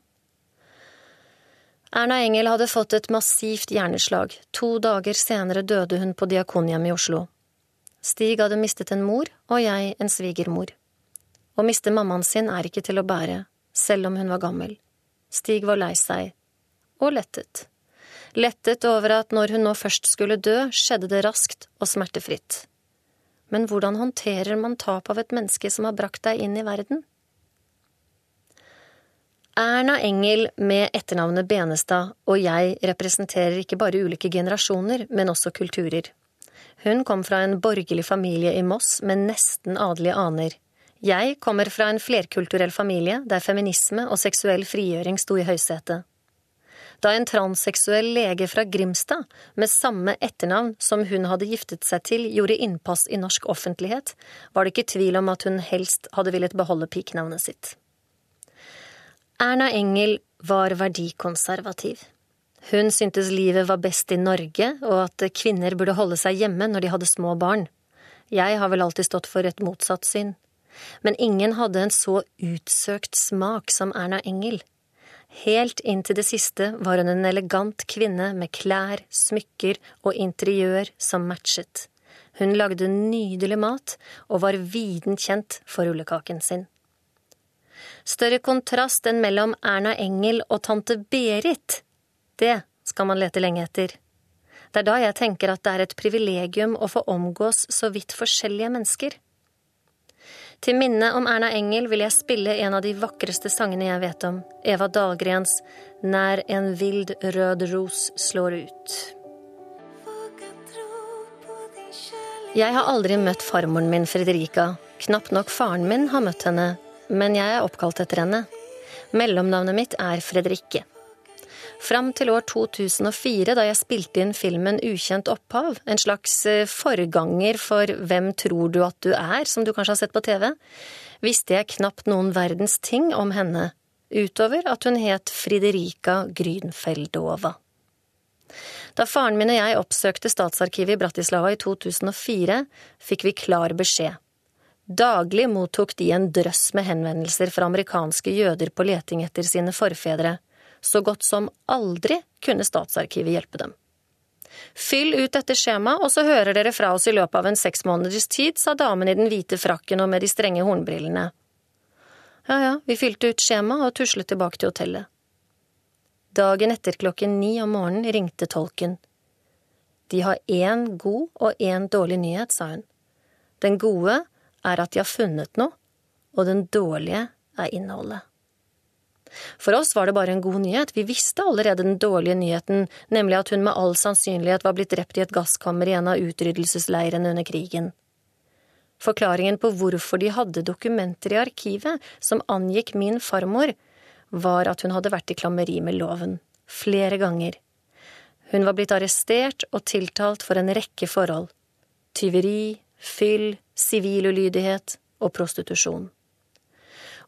Erna 1.91 2.21
Engel 2.23 2.47
hadde 2.47 2.69
fått 2.71 2.95
et 2.95 3.11
massivt 3.11 3.73
hjerneslag. 3.75 4.37
To 4.55 4.79
dager 4.79 5.17
senere 5.19 5.65
døde 5.67 5.99
hun 5.99 6.15
på 6.15 6.29
Diakonhjemmet 6.31 6.93
i 6.93 6.95
Oslo. 6.95 7.25
Stig 8.01 8.39
hadde 8.41 8.61
mistet 8.61 8.93
en 8.95 9.03
mor, 9.03 9.27
og 9.51 9.59
jeg 9.61 9.97
en 9.99 10.13
svigermor. 10.13 10.71
Å 11.59 11.67
miste 11.67 11.91
mammaen 11.91 12.23
sin 12.25 12.49
er 12.49 12.69
ikke 12.69 12.85
til 12.87 13.03
å 13.03 13.05
bære, 13.05 13.43
selv 13.75 14.09
om 14.09 14.17
hun 14.17 14.31
var 14.31 14.41
gammel. 14.47 14.79
Stig 15.31 15.67
var 15.67 15.79
lei 15.79 15.93
seg, 15.99 16.33
og 16.99 17.15
lettet. 17.15 17.67
Lettet 18.35 18.85
over 18.87 19.17
at 19.21 19.35
når 19.35 19.55
hun 19.55 19.65
nå 19.67 19.75
først 19.79 20.11
skulle 20.11 20.39
dø, 20.39 20.69
skjedde 20.75 21.11
det 21.11 21.23
raskt 21.27 21.69
og 21.81 21.89
smertefritt. 21.91 22.65
Men 23.51 23.67
hvordan 23.71 23.99
håndterer 23.99 24.59
man 24.59 24.77
tap 24.79 25.11
av 25.11 25.19
et 25.19 25.33
menneske 25.35 25.71
som 25.71 25.89
har 25.89 25.97
brakt 25.99 26.23
deg 26.27 26.43
inn 26.43 26.55
i 26.59 26.67
verden? 26.67 27.03
Erna 29.59 29.99
Engel 30.01 30.47
med 30.57 30.95
etternavnet 30.95 31.49
Benestad 31.51 32.15
og 32.31 32.39
jeg 32.39 32.77
representerer 32.87 33.59
ikke 33.61 33.79
bare 33.81 33.99
ulike 33.99 34.31
generasjoner, 34.31 35.09
men 35.11 35.33
også 35.33 35.51
kulturer. 35.51 36.13
Hun 36.87 37.03
kom 37.05 37.25
fra 37.27 37.43
en 37.45 37.59
borgerlig 37.61 38.07
familie 38.07 38.55
i 38.57 38.63
Moss 38.65 39.01
med 39.03 39.27
nesten 39.27 39.77
adelige 39.77 40.15
aner. 40.17 40.55
Jeg 41.01 41.39
kommer 41.41 41.71
fra 41.73 41.87
en 41.89 42.01
flerkulturell 42.03 42.73
familie 42.75 43.23
der 43.29 43.41
feminisme 43.41 44.05
og 44.05 44.21
seksuell 44.21 44.67
frigjøring 44.69 45.17
sto 45.21 45.39
i 45.41 45.47
høysetet. 45.49 46.05
Da 47.01 47.15
en 47.17 47.25
transseksuell 47.25 48.11
lege 48.13 48.45
fra 48.53 48.67
Grimstad, 48.69 49.25
med 49.57 49.73
samme 49.73 50.19
etternavn 50.21 50.75
som 50.77 51.07
hun 51.09 51.25
hadde 51.31 51.49
giftet 51.49 51.87
seg 51.89 52.05
til, 52.05 52.27
gjorde 52.29 52.59
innpass 52.61 53.07
i 53.09 53.17
norsk 53.17 53.49
offentlighet, 53.49 54.13
var 54.53 54.67
det 54.69 54.75
ikke 54.75 54.91
tvil 54.93 55.17
om 55.17 55.31
at 55.33 55.47
hun 55.49 55.57
helst 55.65 56.11
hadde 56.13 56.35
villet 56.35 56.57
beholde 56.61 56.91
pikenavnet 56.93 57.41
sitt. 57.41 57.75
Erna 59.41 59.71
Engel 59.73 60.19
var 60.45 60.77
verdikonservativ. 60.77 62.05
Hun 62.69 62.93
syntes 62.93 63.33
livet 63.33 63.65
var 63.71 63.81
best 63.81 64.13
i 64.13 64.21
Norge, 64.21 64.75
og 64.85 65.07
at 65.07 65.25
kvinner 65.33 65.73
burde 65.81 65.97
holde 65.97 66.21
seg 66.21 66.37
hjemme 66.43 66.69
når 66.69 66.85
de 66.85 66.93
hadde 66.93 67.09
små 67.09 67.33
barn. 67.41 67.65
Jeg 68.29 68.61
har 68.61 68.69
vel 68.69 68.85
alltid 68.85 69.09
stått 69.09 69.31
for 69.31 69.49
et 69.49 69.65
motsatt 69.65 70.05
syn. 70.05 70.35
Men 71.03 71.17
ingen 71.19 71.57
hadde 71.59 71.87
en 71.87 71.95
så 71.95 72.21
utsøkt 72.39 73.19
smak 73.19 73.73
som 73.75 73.95
Erna 73.97 74.21
Engel. 74.25 74.61
Helt 75.45 75.81
inn 75.87 76.03
til 76.03 76.19
det 76.19 76.27
siste 76.27 76.73
var 76.83 76.99
hun 76.99 77.11
en 77.13 77.27
elegant 77.27 77.87
kvinne 77.91 78.33
med 78.35 78.51
klær, 78.57 79.05
smykker 79.11 79.79
og 80.03 80.15
interiør 80.15 80.91
som 80.99 81.29
matchet. 81.31 81.87
Hun 82.41 82.57
lagde 82.59 82.89
nydelig 82.91 83.59
mat 83.61 83.97
og 84.29 84.43
var 84.45 84.59
viden 84.59 85.19
kjent 85.21 85.61
for 85.67 85.87
rullekaken 85.87 86.43
sin. 86.43 86.67
Større 88.05 88.41
kontrast 88.43 89.07
enn 89.07 89.21
mellom 89.23 89.55
Erna 89.63 89.95
Engel 89.95 90.43
og 90.49 90.63
tante 90.67 90.99
Berit, 90.99 91.83
det 92.41 92.63
skal 92.85 93.09
man 93.11 93.21
lete 93.21 93.43
lenge 93.43 93.65
etter. 93.65 93.95
Det 94.71 94.83
er 94.83 94.87
da 94.87 94.99
jeg 95.03 95.17
tenker 95.19 95.53
at 95.53 95.63
det 95.67 95.73
er 95.73 95.85
et 95.85 95.97
privilegium 95.99 96.77
å 96.79 96.89
få 96.91 97.03
omgås 97.11 97.67
så 97.73 97.91
vidt 97.95 98.15
forskjellige 98.17 98.71
mennesker. 98.73 99.17
Til 100.61 100.77
minne 100.77 101.07
om 101.17 101.25
Erna 101.25 101.49
Engel 101.57 101.87
vil 101.89 102.03
jeg 102.05 102.13
spille 102.13 102.53
en 102.61 102.75
av 102.77 102.83
de 102.85 102.93
vakreste 103.01 103.49
sangene 103.49 103.87
jeg 103.87 104.03
vet 104.03 104.27
om, 104.29 104.43
Eva 104.61 104.91
Dahlgrens 104.93 105.55
Nær 106.05 106.43
en 106.53 106.75
vild 106.77 107.15
rød 107.21 107.65
ros 107.73 108.11
slår 108.21 108.59
ut. 108.67 108.95
Jeg 112.57 112.75
har 112.77 112.89
aldri 112.93 113.17
møtt 113.21 113.45
farmoren 113.47 113.89
min, 113.93 114.09
Fredrika. 114.11 114.75
Knapt 115.01 115.33
nok 115.33 115.53
faren 115.53 115.85
min 115.89 116.09
har 116.13 116.25
møtt 116.25 116.45
henne, 116.49 116.75
men 117.09 117.37
jeg 117.39 117.57
er 117.57 117.65
oppkalt 117.65 118.01
etter 118.05 118.25
henne. 118.25 118.45
Mellomnavnet 119.17 119.77
mitt 119.77 119.97
er 120.01 120.21
Fredrikke. 120.25 120.85
Fram 121.81 122.11
til 122.13 122.29
år 122.29 122.45
2004, 122.45 123.55
da 123.57 123.65
jeg 123.65 123.79
spilte 123.79 124.21
inn 124.21 124.35
filmen 124.37 124.77
Ukjent 124.85 125.31
opphav, 125.33 125.79
en 125.89 126.01
slags 126.01 126.35
eh, 126.47 126.67
forganger 126.69 127.57
for 127.61 127.89
Hvem 127.89 128.35
tror 128.37 128.69
du 128.75 128.83
at 128.85 128.99
du 129.01 129.15
er, 129.17 129.49
som 129.49 129.65
du 129.65 129.73
kanskje 129.73 129.95
har 129.95 130.01
sett 130.03 130.13
på 130.13 130.23
TV, 130.27 130.51
visste 131.25 131.57
jeg 131.57 131.71
knapt 131.79 132.11
noen 132.11 132.35
verdens 132.37 132.77
ting 132.85 133.11
om 133.17 133.33
henne, 133.33 133.71
utover 134.13 134.69
at 134.69 134.85
hun 134.85 135.01
het 135.01 135.33
Friderika 135.33 136.27
Grünfeldova. 136.37 137.55
Da 138.99 139.07
faren 139.07 139.39
min 139.41 139.53
og 139.53 139.57
jeg 139.57 139.79
oppsøkte 139.81 140.29
Statsarkivet 140.29 140.99
i 140.99 141.01
Bratislava 141.01 141.55
i 141.55 141.59
2004, 141.61 142.61
fikk 143.01 143.25
vi 143.25 143.35
klar 143.47 143.73
beskjed. 143.79 144.19
Daglig 144.91 145.47
mottok 145.49 145.95
de 145.97 146.11
en 146.13 146.29
drøss 146.35 146.73
med 146.75 146.89
henvendelser 146.89 147.53
fra 147.55 147.69
amerikanske 147.71 148.35
jøder 148.35 148.73
på 148.75 148.85
leting 148.89 149.23
etter 149.23 149.47
sine 149.47 149.73
forfedre. 149.73 150.41
Så 150.81 151.03
godt 151.05 151.23
som 151.27 151.51
aldri 151.69 152.23
kunne 152.45 152.65
Statsarkivet 152.65 153.35
hjelpe 153.37 153.61
dem. 153.61 153.75
Fyll 154.75 155.15
ut 155.15 155.33
dette 155.33 155.55
skjemaet, 155.55 156.03
og 156.03 156.11
så 156.13 156.25
hører 156.27 156.55
dere 156.57 156.73
fra 156.73 156.93
oss 156.95 157.07
i 157.07 157.15
løpet 157.15 157.39
av 157.39 157.47
en 157.47 157.59
seks 157.59 157.85
måneders 157.87 158.27
tid, 158.29 158.59
sa 158.59 158.75
damen 158.75 159.09
i 159.09 159.15
den 159.15 159.31
hvite 159.31 159.59
frakken 159.61 160.03
og 160.03 160.11
med 160.11 160.25
de 160.25 160.31
strenge 160.31 160.65
hornbrillene. 160.67 161.31
Ja 162.49 162.59
ja, 162.65 162.73
vi 162.85 162.97
fylte 162.99 163.31
ut 163.31 163.45
skjemaet 163.45 163.87
og 163.87 163.95
tuslet 164.01 164.31
tilbake 164.33 164.59
til 164.59 164.73
hotellet. 164.73 165.11
Dagen 166.35 166.73
etter 166.75 166.97
klokken 166.99 167.39
ni 167.41 167.57
om 167.63 167.75
morgenen 167.75 168.13
ringte 168.15 168.47
tolken. 168.47 168.97
De 170.11 170.23
har 170.23 170.39
én 170.47 170.97
god 170.99 171.29
og 171.35 171.63
én 171.63 171.89
dårlig 171.91 172.19
nyhet, 172.19 172.53
sa 172.53 172.73
hun. 172.73 172.83
Den 173.63 173.79
gode 173.79 174.23
er 174.65 174.83
at 174.83 174.91
de 174.91 175.03
har 175.03 175.09
funnet 175.09 175.61
noe, 175.61 175.75
og 176.39 176.47
den 176.47 176.65
dårlige 176.73 177.29
er 177.59 177.75
innholdet. 177.75 178.30
For 179.59 179.77
oss 179.79 179.95
var 179.97 180.07
det 180.07 180.17
bare 180.17 180.35
en 180.35 180.43
god 180.45 180.61
nyhet, 180.65 180.93
vi 180.97 181.07
visste 181.07 181.45
allerede 181.47 181.85
den 181.87 181.99
dårlige 182.03 182.35
nyheten, 182.35 182.89
nemlig 183.09 183.39
at 183.39 183.53
hun 183.55 183.65
med 183.65 183.77
all 183.77 183.95
sannsynlighet 183.97 184.67
var 184.67 184.75
blitt 184.79 184.93
drept 184.95 185.19
i 185.19 185.25
et 185.25 185.35
gasskammer 185.35 185.89
i 185.89 185.97
en 185.99 186.11
av 186.11 186.19
utryddelsesleirene 186.19 187.31
under 187.31 187.47
krigen. 187.47 187.93
Forklaringen 189.01 189.57
på 189.61 189.71
hvorfor 189.81 190.21
de 190.21 190.33
hadde 190.35 190.67
dokumenter 190.67 191.33
i 191.33 191.41
arkivet 191.41 192.11
som 192.21 192.43
angikk 192.53 192.93
min 192.99 193.21
farmor, 193.23 193.73
var 194.31 194.69
at 194.71 194.85
hun 194.85 194.93
hadde 194.95 195.11
vært 195.11 195.33
i 195.33 195.39
klammeri 195.39 195.81
med 195.83 195.97
loven, 195.99 196.39
flere 196.69 197.19
ganger. 197.19 197.57
Hun 198.53 198.67
var 198.67 198.77
blitt 198.77 198.93
arrestert 198.95 199.65
og 199.71 199.87
tiltalt 199.89 200.45
for 200.47 200.59
en 200.59 200.71
rekke 200.75 201.09
forhold. 201.11 201.49
Tyveri, 202.19 202.81
fyll, 202.99 203.55
sivil 203.75 204.31
ulydighet 204.31 204.99
og 205.23 205.33
prostitusjon. 205.37 206.09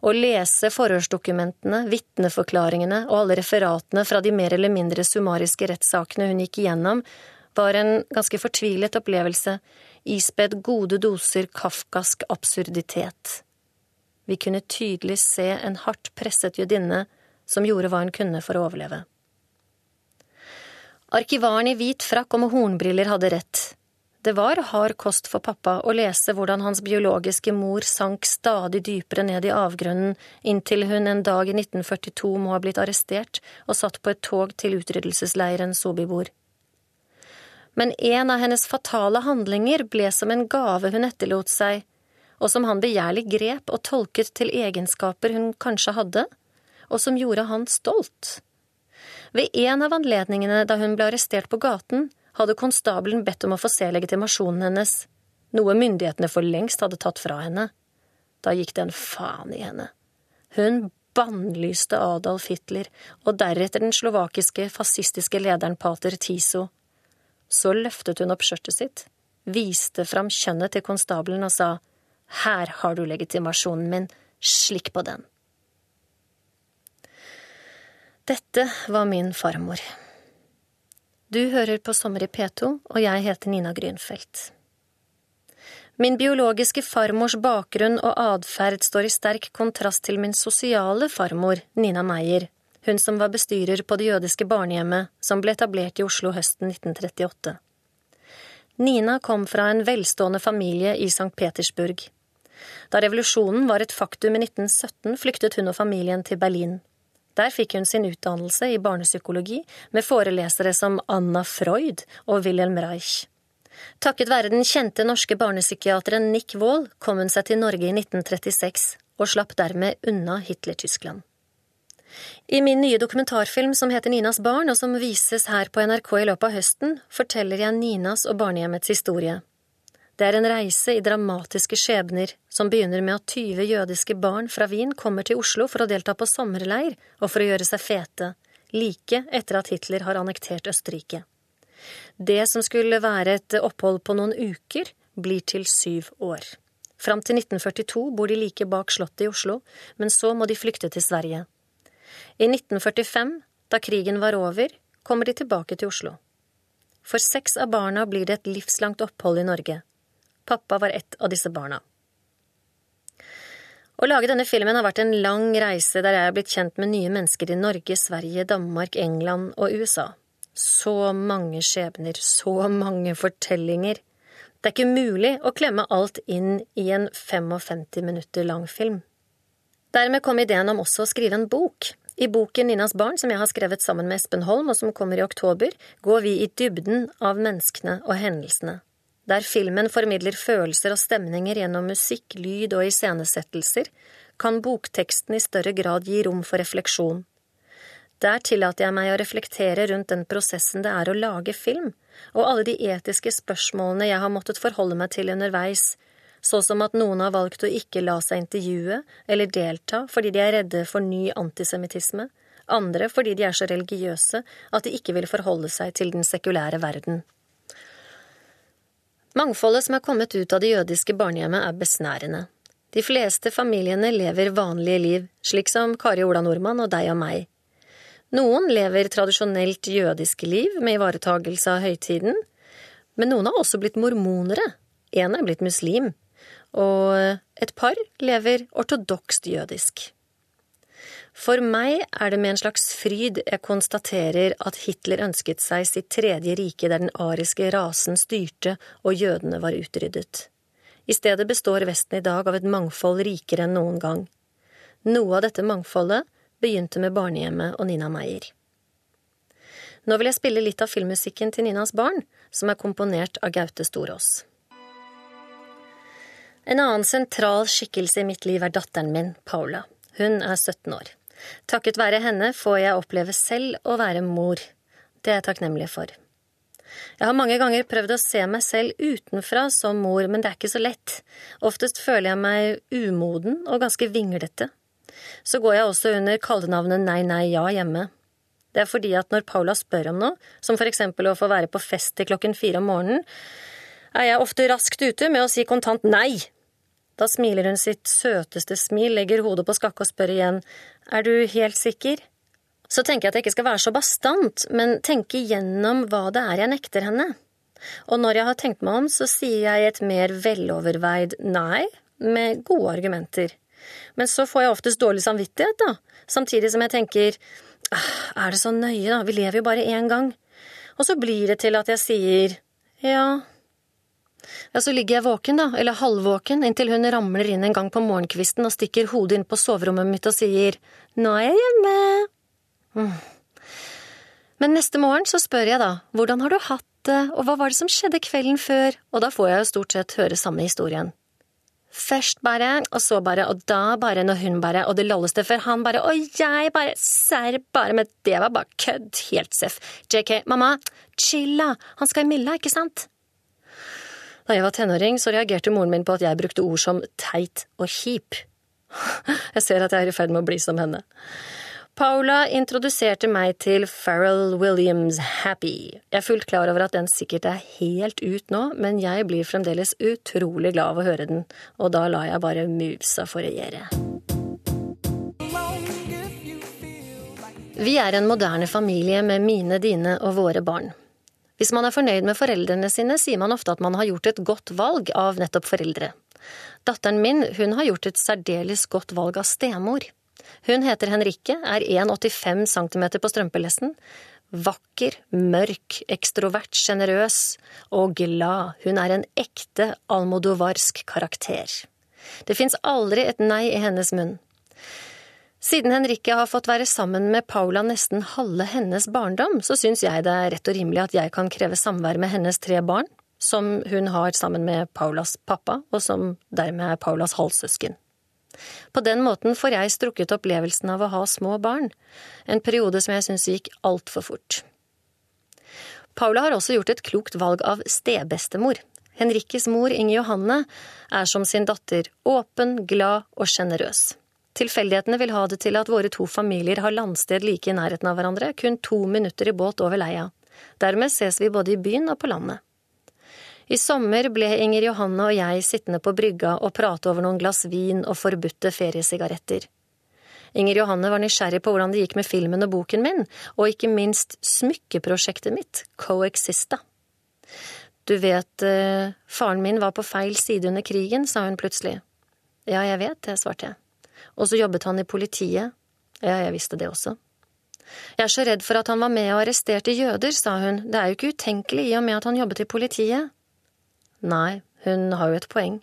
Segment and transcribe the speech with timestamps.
[0.02, 6.42] Å lese forhørsdokumentene, vitneforklaringene og alle referatene fra de mer eller mindre summariske rettssakene hun
[6.42, 7.04] gikk igjennom,
[7.54, 9.58] var en ganske fortvilet opplevelse,
[10.02, 13.42] ispedd gode doser kafkask absurditet.
[14.26, 17.04] Vi kunne tydelig se en hardt presset jødinne
[17.46, 19.04] som gjorde hva hun kunne for å overleve.
[21.12, 23.62] Arkivaren i hvit frakk og med hornbriller hadde rett.
[24.22, 29.24] Det var hard kost for pappa å lese hvordan hans biologiske mor sank stadig dypere
[29.26, 30.14] ned i avgrunnen
[30.46, 34.54] inntil hun en dag i 1942 må ha blitt arrestert og satt på et tog
[34.62, 36.30] til utryddelsesleiren Sobibor.
[37.74, 41.82] Men en av hennes fatale handlinger ble som en gave hun etterlot seg,
[42.38, 46.26] og som han begjærlig grep og tolket til egenskaper hun kanskje hadde,
[46.94, 48.38] og som gjorde han stolt.
[49.34, 53.60] Ved en av anledningene da hun ble arrestert på gaten, hadde konstabelen bedt om å
[53.60, 54.94] få se legitimasjonen hennes,
[55.52, 57.68] noe myndighetene for lengst hadde tatt fra henne.
[58.42, 59.90] Da gikk det en faen i henne.
[60.56, 62.88] Hun bannlyste Adolf Hitler
[63.26, 66.68] og deretter den slovakiske fascistiske lederen pater Tiso.
[67.52, 69.04] Så løftet hun opp skjørtet sitt,
[69.44, 71.74] viste fram kjønnet til konstabelen og sa
[72.44, 74.08] Her har du legitimasjonen min,
[74.40, 75.26] slikk på den.
[78.24, 79.82] Dette var min farmor.
[81.32, 84.50] Du hører på Sommer i P2, og jeg heter Nina Grünfeldt.
[85.96, 92.02] Min biologiske farmors bakgrunn og atferd står i sterk kontrast til min sosiale farmor, Nina
[92.04, 92.50] Meyer,
[92.84, 97.56] hun som var bestyrer på det jødiske barnehjemmet som ble etablert i Oslo høsten 1938.
[98.84, 101.32] Nina kom fra en velstående familie i St.
[101.32, 102.10] Petersburg.
[102.92, 106.82] Da revolusjonen var et faktum i 1917, flyktet hun og familien til Berlin.
[107.38, 109.62] Der fikk hun sin utdannelse i barnepsykologi
[109.96, 113.26] med forelesere som Anna Freud og Wilhelm Reich.
[114.04, 118.96] Takket være den kjente norske barnepsykiateren Nick Wold kom hun seg til Norge i 1936
[119.20, 121.22] og slapp dermed unna Hitler-Tyskland.
[122.46, 126.26] I min nye dokumentarfilm som heter Ninas barn, og som vises her på NRK i
[126.28, 129.38] løpet av høsten, forteller jeg Ninas og barnehjemmets historie.
[130.16, 134.68] Det er en reise i dramatiske skjebner som begynner med at 20 jødiske barn fra
[134.68, 138.32] Wien kommer til Oslo for å delta på sommerleir og for å gjøre seg fete,
[138.76, 141.24] like etter at Hitler har annektert Østerrike.
[142.16, 146.44] Det som skulle være et opphold på noen uker, blir til syv år.
[147.00, 149.60] Fram til 1942 bor de like bak Slottet i Oslo,
[149.96, 151.46] men så må de flykte til Sverige.
[152.38, 153.32] I 1945,
[153.72, 154.68] da krigen var over,
[155.02, 156.14] kommer de tilbake til Oslo.
[157.02, 159.80] For seks av barna blir det et livslangt opphold i Norge.
[160.44, 161.80] Pappa var ett av disse barna.
[164.02, 166.90] Å lage denne filmen har vært en lang reise der jeg er blitt kjent med
[166.90, 170.08] nye mennesker i Norge, Sverige, Danmark, England og USA.
[170.58, 174.02] Så mange skjebner, så mange fortellinger.
[174.58, 179.00] Det er ikke mulig å klemme alt inn i en 55 minutter lang film.
[179.94, 181.92] Dermed kom ideen om også å skrive en bok.
[182.18, 185.20] I boken Ninas barn, som jeg har skrevet sammen med Espen Holm, og som kommer
[185.20, 185.70] i oktober,
[186.02, 188.80] går vi i dybden av menneskene og hendelsene
[189.30, 193.90] der filmen formidler følelser og stemninger gjennom musikk, lyd og iscenesettelser,
[194.36, 197.22] kan bokteksten i større grad gi rom for refleksjon.
[198.22, 201.90] Der tillater jeg meg å reflektere rundt den prosessen det er å lage film,
[202.34, 205.96] og alle de etiske spørsmålene jeg har måttet forholde meg til underveis,
[206.42, 210.42] så som at noen har valgt å ikke la seg intervjue eller delta fordi de
[210.42, 212.28] er redde for ny antisemittisme,
[212.66, 216.82] andre fordi de er så religiøse at de ikke vil forholde seg til den sekulære
[216.82, 217.22] verden.
[219.38, 222.42] Mangfoldet som er kommet ut av det jødiske barnehjemmet, er besnærende.
[222.92, 227.46] De fleste familiene lever vanlige liv, slik som Kari Ola Nordmann og deg og meg.
[228.36, 232.36] Noen lever tradisjonelt jødiske liv med ivaretagelse av høytiden,
[233.16, 234.64] men noen har også blitt mormonere,
[235.12, 236.12] en er blitt muslim,
[236.72, 237.16] og
[237.60, 240.10] et par lever ortodokst jødisk.
[241.32, 246.10] For meg er det med en slags fryd jeg konstaterer at Hitler ønsket seg sitt
[246.12, 250.48] tredje rike der den ariske rasen styrte og jødene var utryddet.
[251.06, 254.26] I stedet består Vesten i dag av et mangfold rikere enn noen gang.
[255.08, 256.28] Noe av dette mangfoldet
[256.62, 258.44] begynte med barnehjemmet og Nina Meyer.
[260.06, 263.86] Nå vil jeg spille litt av filmmusikken til Ninas barn, som er komponert av Gaute
[263.86, 264.44] Storås.
[266.62, 269.82] En annen sentral skikkelse i mitt liv er datteren min, Paula.
[270.18, 271.10] Hun er 17 år.
[271.70, 274.60] Takket være henne får jeg oppleve selv å være mor.
[275.22, 276.10] Det er jeg takknemlig for.
[277.18, 280.58] Jeg har mange ganger prøvd å se meg selv utenfra som mor, men det er
[280.58, 281.20] ikke så lett.
[281.64, 284.68] Oftest føler jeg meg umoden og ganske vinglete.
[285.44, 288.08] Så går jeg også under kallenavnet Nei, nei, ja hjemme.
[288.72, 291.68] Det er fordi at når Paula spør om noe, som for eksempel å få være
[291.72, 293.26] på fest til klokken fire om morgenen,
[294.16, 296.40] er jeg ofte raskt ute med å si kontant nei.
[297.20, 300.60] Da smiler hun sitt søteste smil, legger hodet på skakke og spør igjen,
[301.10, 302.20] er du helt sikker?
[302.92, 306.42] Så tenker jeg at jeg ikke skal være så bastant, men tenke igjennom hva det
[306.44, 307.30] er jeg nekter henne.
[308.12, 311.86] Og når jeg har tenkt meg om, så sier jeg et mer veloverveid nei,
[312.22, 313.54] med gode argumenter.
[314.14, 315.96] Men så får jeg oftest dårlig samvittighet, da,
[316.30, 317.38] samtidig som jeg tenker
[317.92, 318.12] «Ah,
[318.46, 320.30] er det så nøye, da, vi lever jo bare én gang.
[321.00, 322.54] Og så blir det til at jeg sier
[323.02, 323.42] ja,
[324.72, 328.02] ja, så ligger jeg våken, da, eller halvvåken, inntil hun ramler inn en gang på
[328.04, 330.78] morgenkvisten og stikker hodet inn på soverommet mitt og sier
[331.20, 331.96] nå er jeg hjemme.
[332.98, 333.12] Mm.
[334.62, 337.72] Men neste morgen så spør jeg da hvordan har du hatt det, og hva var
[337.72, 341.10] det som skjedde kvelden før, og da får jeg jo stort sett høre samme historien.
[341.92, 345.60] Først bare, og så bare, og da bare, når hun bare, og det lolleste før
[345.66, 349.76] han bare, og jeg bare, serr bare, men det var bare kødd, helt seff.
[350.08, 350.78] JK, mamma,
[351.20, 353.10] chilla, han skal i Milla, ikke sant?
[354.52, 357.62] Da jeg var tenåring, så reagerte moren min på at jeg brukte ord som teit
[357.80, 358.36] og kjip.
[359.54, 361.00] Jeg ser at jeg er i ferd med å bli som henne.
[361.96, 365.96] Paula introduserte meg til Farrell Williams Happy.
[366.12, 369.48] Jeg er fullt klar over at den sikkert er helt ut nå, men jeg blir
[369.48, 371.44] fremdeles utrolig glad av å høre den,
[371.80, 373.88] og da lar jeg bare musa få regjere.
[377.80, 380.92] Vi er en moderne familie med mine, dine og våre barn.
[381.62, 384.40] Hvis man er fornøyd med foreldrene sine, sier man ofte at man har gjort et
[384.42, 386.08] godt valg av nettopp foreldre.
[386.82, 390.02] Datteren min, hun har gjort et særdeles godt valg av stemor.
[390.66, 393.94] Hun heter Henrikke, er 1,85 cm på strømpelesten.
[394.50, 397.38] Vakker, mørk, ekstrovert, sjenerøs
[397.94, 398.74] og glad.
[398.82, 401.70] Hun er en ekte almodovarsk karakter.
[402.42, 404.40] Det fins aldri et nei i hennes munn.
[405.62, 410.24] Siden Henrikke har fått være sammen med Paula nesten halve hennes barndom, så syns jeg
[410.26, 413.06] det er rett og rimelig at jeg kan kreve samvær med hennes tre barn,
[413.38, 417.94] som hun har sammen med Paulas pappa, og som dermed er Paulas halvsøsken.
[418.92, 421.92] På den måten får jeg strukket opplevelsen av å ha små barn,
[422.44, 424.64] en periode som jeg syns gikk altfor fort.
[426.18, 428.82] Paula har også gjort et klokt valg av stebestemor.
[429.14, 430.64] Henrikkes mor, Inge Johanne,
[431.14, 434.16] er som sin datter åpen, glad og sjenerøs.
[434.58, 438.18] Tilfeldighetene vil ha det til at våre to familier har landsted like i nærheten av
[438.18, 440.28] hverandre, kun to minutter i båt over leia.
[440.82, 442.60] Dermed ses vi både i byen og på landet.
[443.72, 447.64] I sommer ble Inger Johanne og jeg sittende på brygga og prate over noen glass
[447.72, 449.64] vin og forbudte feriesigaretter.
[450.52, 453.22] Inger Johanne var nysgjerrig på hvordan det gikk med filmen og boken min,
[453.56, 456.82] og ikke minst smykkeprosjektet mitt, Coexista.
[458.04, 462.02] Du vet, eh, faren min var på feil side under krigen, sa hun plutselig.
[462.66, 463.81] Ja, jeg vet det, svarte jeg.
[464.36, 465.74] Og så jobbet han i politiet.
[466.22, 467.16] Ja, jeg visste det også.
[468.16, 470.98] Jeg er så redd for at han var med og arresterte jøder, sa hun, det
[470.98, 473.32] er jo ikke utenkelig i og med at han jobbet i politiet.
[474.22, 475.80] Nei, hun har jo et poeng,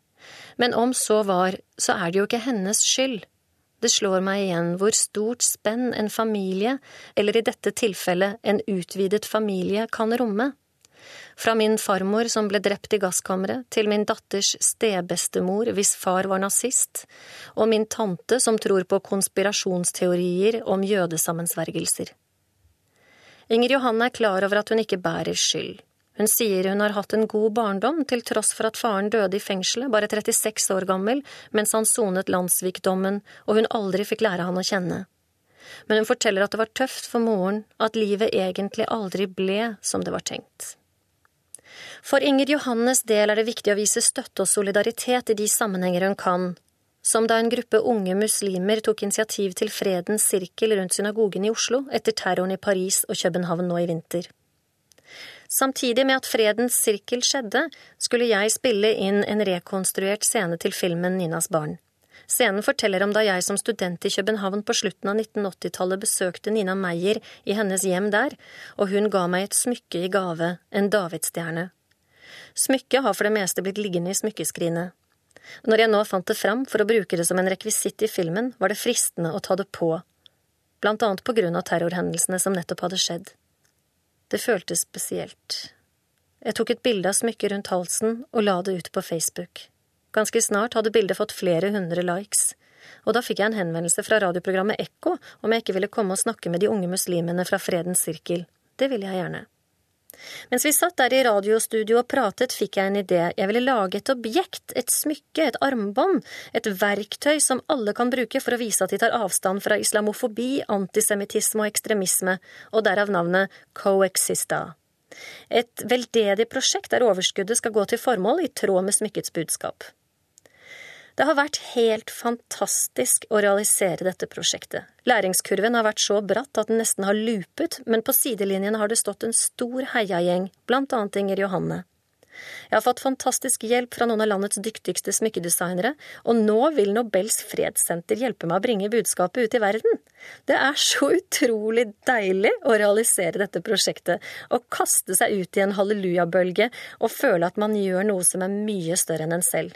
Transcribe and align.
men 0.57 0.73
om 0.73 0.95
så 0.95 1.21
var, 1.27 1.59
så 1.77 1.97
er 1.99 2.11
det 2.11 2.21
jo 2.21 2.29
ikke 2.29 2.45
hennes 2.47 2.81
skyld. 2.87 3.19
Det 3.79 3.91
slår 3.91 4.23
meg 4.23 4.45
igjen 4.47 4.73
hvor 4.79 4.95
stort 4.95 5.43
spenn 5.45 5.93
en 5.95 6.09
familie, 6.11 6.77
eller 7.15 7.37
i 7.37 7.45
dette 7.47 7.75
tilfellet 7.75 8.39
en 8.43 8.59
utvidet 8.67 9.27
familie, 9.27 9.87
kan 9.91 10.15
romme. 10.19 10.51
Fra 11.39 11.55
min 11.55 11.77
farmor 11.79 12.27
som 12.31 12.47
ble 12.51 12.59
drept 12.63 12.93
i 12.93 12.99
gasskammeret, 12.99 13.67
til 13.71 13.87
min 13.87 14.05
datters 14.07 14.55
stebestemor 14.59 15.71
hvis 15.75 15.95
far 15.95 16.27
var 16.27 16.41
nazist, 16.43 17.05
og 17.55 17.69
min 17.71 17.85
tante 17.87 18.41
som 18.43 18.57
tror 18.59 18.83
på 18.89 18.99
konspirasjonsteorier 19.11 20.61
om 20.67 20.83
jødesammensvergelser. 20.83 22.11
Inger 23.49 23.77
Johanne 23.77 24.09
er 24.09 24.13
klar 24.13 24.45
over 24.45 24.61
at 24.61 24.69
hun 24.69 24.83
ikke 24.83 24.99
bærer 25.01 25.37
skyld. 25.37 25.79
Hun 26.19 26.27
sier 26.27 26.67
hun 26.67 26.81
har 26.83 26.91
hatt 26.97 27.13
en 27.15 27.23
god 27.31 27.53
barndom, 27.55 28.01
til 28.03 28.21
tross 28.27 28.51
for 28.51 28.67
at 28.67 28.77
faren 28.77 29.07
døde 29.09 29.39
i 29.39 29.39
fengselet, 29.39 29.87
bare 29.93 30.09
36 30.11 30.75
år 30.75 30.85
gammel, 30.89 31.23
mens 31.55 31.71
han 31.71 31.87
sonet 31.87 32.27
landssvikdommen, 32.27 33.21
og 33.47 33.55
hun 33.55 33.69
aldri 33.71 34.03
fikk 34.03 34.25
lære 34.27 34.49
han 34.49 34.59
å 34.59 34.65
kjenne. 34.65 35.05
men 35.87 35.99
hun 35.99 36.05
forteller 36.05 36.41
at 36.41 36.51
det 36.51 36.57
var 36.57 36.71
tøft 36.73 37.05
for 37.05 37.21
moren, 37.21 37.63
at 37.79 37.95
livet 37.95 38.33
egentlig 38.33 38.87
aldri 38.89 39.27
ble 39.27 39.75
som 39.81 40.01
det 40.03 40.11
var 40.11 40.25
tenkt. 40.25 40.78
For 42.01 42.23
Inger 42.23 42.49
Johannes 42.55 43.03
del 43.03 43.29
er 43.29 43.39
det 43.39 43.47
viktig 43.49 43.73
å 43.73 43.77
vise 43.79 44.01
støtte 44.03 44.45
og 44.45 44.49
solidaritet 44.49 45.33
i 45.33 45.37
de 45.37 45.47
sammenhenger 45.51 46.07
hun 46.07 46.17
kan, 46.19 46.49
som 47.01 47.27
da 47.27 47.39
en 47.39 47.51
gruppe 47.51 47.79
unge 47.79 48.15
muslimer 48.15 48.81
tok 48.83 49.03
initiativ 49.03 49.55
til 49.59 49.71
Fredens 49.73 50.27
sirkel 50.31 50.75
rundt 50.79 50.95
synagogen 50.95 51.47
i 51.47 51.51
Oslo 51.53 51.85
etter 51.91 52.15
terroren 52.15 52.55
i 52.55 52.61
Paris 52.61 53.03
og 53.07 53.19
København 53.19 53.67
nå 53.69 53.81
i 53.83 53.89
vinter. 53.89 54.29
Samtidig 55.49 56.05
med 56.05 56.19
at 56.19 56.29
Fredens 56.29 56.75
sirkel 56.77 57.23
skjedde, 57.25 57.65
skulle 57.97 58.29
jeg 58.29 58.53
spille 58.53 58.91
inn 58.93 59.23
en 59.25 59.41
rekonstruert 59.47 60.27
scene 60.27 60.59
til 60.61 60.75
filmen 60.75 61.17
Ninas 61.17 61.49
barn. 61.49 61.79
Scenen 62.29 62.61
forteller 62.61 63.01
om 63.01 63.13
da 63.15 63.23
jeg 63.25 63.41
som 63.41 63.57
student 63.57 64.05
i 64.05 64.11
København 64.13 64.61
på 64.61 64.75
slutten 64.77 65.09
av 65.09 65.17
1980-tallet 65.17 66.03
besøkte 66.03 66.53
Nina 66.53 66.75
Meyer 66.77 67.17
i 67.49 67.57
hennes 67.57 67.85
hjem 67.87 68.11
der, 68.13 68.35
og 68.77 68.93
hun 68.93 69.09
ga 69.09 69.25
meg 69.31 69.47
et 69.47 69.57
smykke 69.57 70.05
i 70.05 70.11
gave, 70.13 70.57
en 70.69 70.91
davidsstjerne. 70.93 71.71
Smykket 72.53 73.03
har 73.05 73.15
for 73.17 73.27
det 73.27 73.35
meste 73.35 73.63
blitt 73.65 73.81
liggende 73.81 74.13
i 74.13 74.17
smykkeskrinet. 74.17 74.95
Når 75.65 75.83
jeg 75.83 75.91
nå 75.91 76.03
fant 76.05 76.27
det 76.27 76.37
fram 76.37 76.65
for 76.69 76.83
å 76.83 76.87
bruke 76.89 77.17
det 77.17 77.25
som 77.25 77.39
en 77.41 77.49
rekvisitt 77.49 78.03
i 78.05 78.11
filmen, 78.11 78.53
var 78.59 78.69
det 78.69 78.77
fristende 78.79 79.31
å 79.33 79.41
ta 79.43 79.57
det 79.59 79.69
på, 79.75 79.95
blant 80.83 81.03
annet 81.03 81.23
på 81.25 81.35
grunn 81.35 81.57
av 81.57 81.65
terrorhendelsene 81.69 82.39
som 82.39 82.55
nettopp 82.55 82.85
hadde 82.85 83.01
skjedd. 83.01 83.33
Det 84.29 84.41
føltes 84.41 84.85
spesielt. 84.85 85.59
Jeg 86.45 86.55
tok 86.55 86.71
et 86.71 86.83
bilde 86.85 87.09
av 87.09 87.17
smykket 87.17 87.51
rundt 87.51 87.71
halsen 87.73 88.23
og 88.29 88.45
la 88.45 88.59
det 88.63 88.77
ut 88.77 88.91
på 88.95 89.03
Facebook. 89.03 89.65
Ganske 90.15 90.41
snart 90.41 90.77
hadde 90.77 90.93
bildet 90.93 91.17
fått 91.19 91.35
flere 91.35 91.71
hundre 91.73 92.05
likes, 92.05 92.53
og 93.05 93.15
da 93.17 93.23
fikk 93.25 93.41
jeg 93.41 93.51
en 93.51 93.59
henvendelse 93.59 94.03
fra 94.05 94.21
radioprogrammet 94.23 94.79
Ekko 94.81 95.17
om 95.17 95.53
jeg 95.53 95.63
ikke 95.63 95.75
ville 95.77 95.91
komme 95.91 96.15
og 96.15 96.21
snakke 96.21 96.51
med 96.53 96.63
de 96.63 96.69
unge 96.71 96.89
muslimene 96.89 97.45
fra 97.45 97.59
Fredens 97.61 98.05
sirkel. 98.05 98.45
Det 98.79 98.89
ville 98.91 99.09
jeg 99.09 99.19
gjerne. 99.19 99.43
Mens 100.51 100.65
vi 100.65 100.71
satt 100.73 100.97
der 100.99 101.13
i 101.13 101.21
radiostudio 101.25 101.99
og 102.01 102.07
pratet, 102.11 102.53
fikk 102.55 102.79
jeg 102.79 102.91
en 102.91 102.99
idé. 103.01 103.21
Jeg 103.37 103.49
ville 103.49 103.63
lage 103.63 104.01
et 104.01 104.11
objekt, 104.11 104.73
et 104.75 104.91
smykke, 104.93 105.45
et 105.45 105.59
armbånd, 105.63 106.23
et 106.53 106.69
verktøy 106.81 107.39
som 107.43 107.63
alle 107.71 107.93
kan 107.97 108.11
bruke 108.13 108.41
for 108.43 108.55
å 108.55 108.61
vise 108.61 108.83
at 108.83 108.93
de 108.93 108.99
tar 109.01 109.15
avstand 109.15 109.63
fra 109.65 109.79
islamofobi, 109.79 110.65
antisemittisme 110.67 111.63
og 111.63 111.71
ekstremisme, 111.71 112.39
og 112.73 112.85
derav 112.89 113.13
navnet 113.13 113.53
Coexista. 113.77 114.65
Et 115.49 115.85
veldedig 115.89 116.45
prosjekt 116.49 116.91
der 116.93 117.05
overskuddet 117.07 117.57
skal 117.57 117.73
gå 117.73 117.85
til 117.89 118.01
formål 118.01 118.43
i 118.45 118.51
tråd 118.53 118.85
med 118.85 118.95
smykkets 118.95 119.33
budskap. 119.33 119.87
Det 121.19 121.25
har 121.27 121.35
vært 121.35 121.57
helt 121.73 122.11
fantastisk 122.15 123.25
å 123.27 123.41
realisere 123.43 124.05
dette 124.07 124.23
prosjektet. 124.31 124.85
Læringskurven 125.03 125.75
har 125.75 125.83
vært 125.83 125.99
så 125.99 126.21
bratt 126.23 126.55
at 126.61 126.69
den 126.71 126.79
nesten 126.79 127.03
har 127.03 127.17
lupet, 127.17 127.81
men 127.83 128.05
på 128.07 128.13
sidelinjene 128.15 128.79
har 128.79 128.87
det 128.87 129.01
stått 129.01 129.25
en 129.27 129.35
stor 129.35 129.89
heiagjeng, 129.97 130.45
blant 130.63 130.95
annet 130.95 131.19
Inger 131.19 131.41
Johanne. 131.43 131.81
Jeg 132.69 132.77
har 132.77 132.85
fått 132.85 133.01
fantastisk 133.03 133.65
hjelp 133.67 133.97
fra 133.97 134.07
noen 134.07 134.23
av 134.23 134.29
landets 134.31 134.61
dyktigste 134.63 135.11
smykkedesignere, 135.17 135.91
og 136.23 136.39
nå 136.39 136.69
vil 136.77 136.93
Nobels 136.95 137.41
fredssenter 137.49 138.23
hjelpe 138.23 138.47
meg 138.47 138.61
å 138.61 138.65
bringe 138.69 138.91
budskapet 138.95 139.43
ut 139.43 139.59
i 139.59 139.63
verden. 139.65 139.99
Det 140.47 140.55
er 140.55 140.79
så 140.79 141.11
utrolig 141.17 141.89
deilig 142.07 142.55
å 142.63 142.77
realisere 142.79 143.43
dette 143.43 143.59
prosjektet, 143.59 144.23
og 144.55 144.71
kaste 144.71 145.19
seg 145.19 145.35
ut 145.35 145.59
i 145.59 145.67
en 145.67 145.75
hallelujabølge 145.75 146.71
og 147.01 147.11
føle 147.11 147.51
at 147.51 147.59
man 147.59 147.75
gjør 147.75 148.07
noe 148.07 148.23
som 148.23 148.47
er 148.47 148.55
mye 148.71 148.95
større 149.03 149.27
enn 149.27 149.35
en 149.41 149.47
selv. 149.51 149.75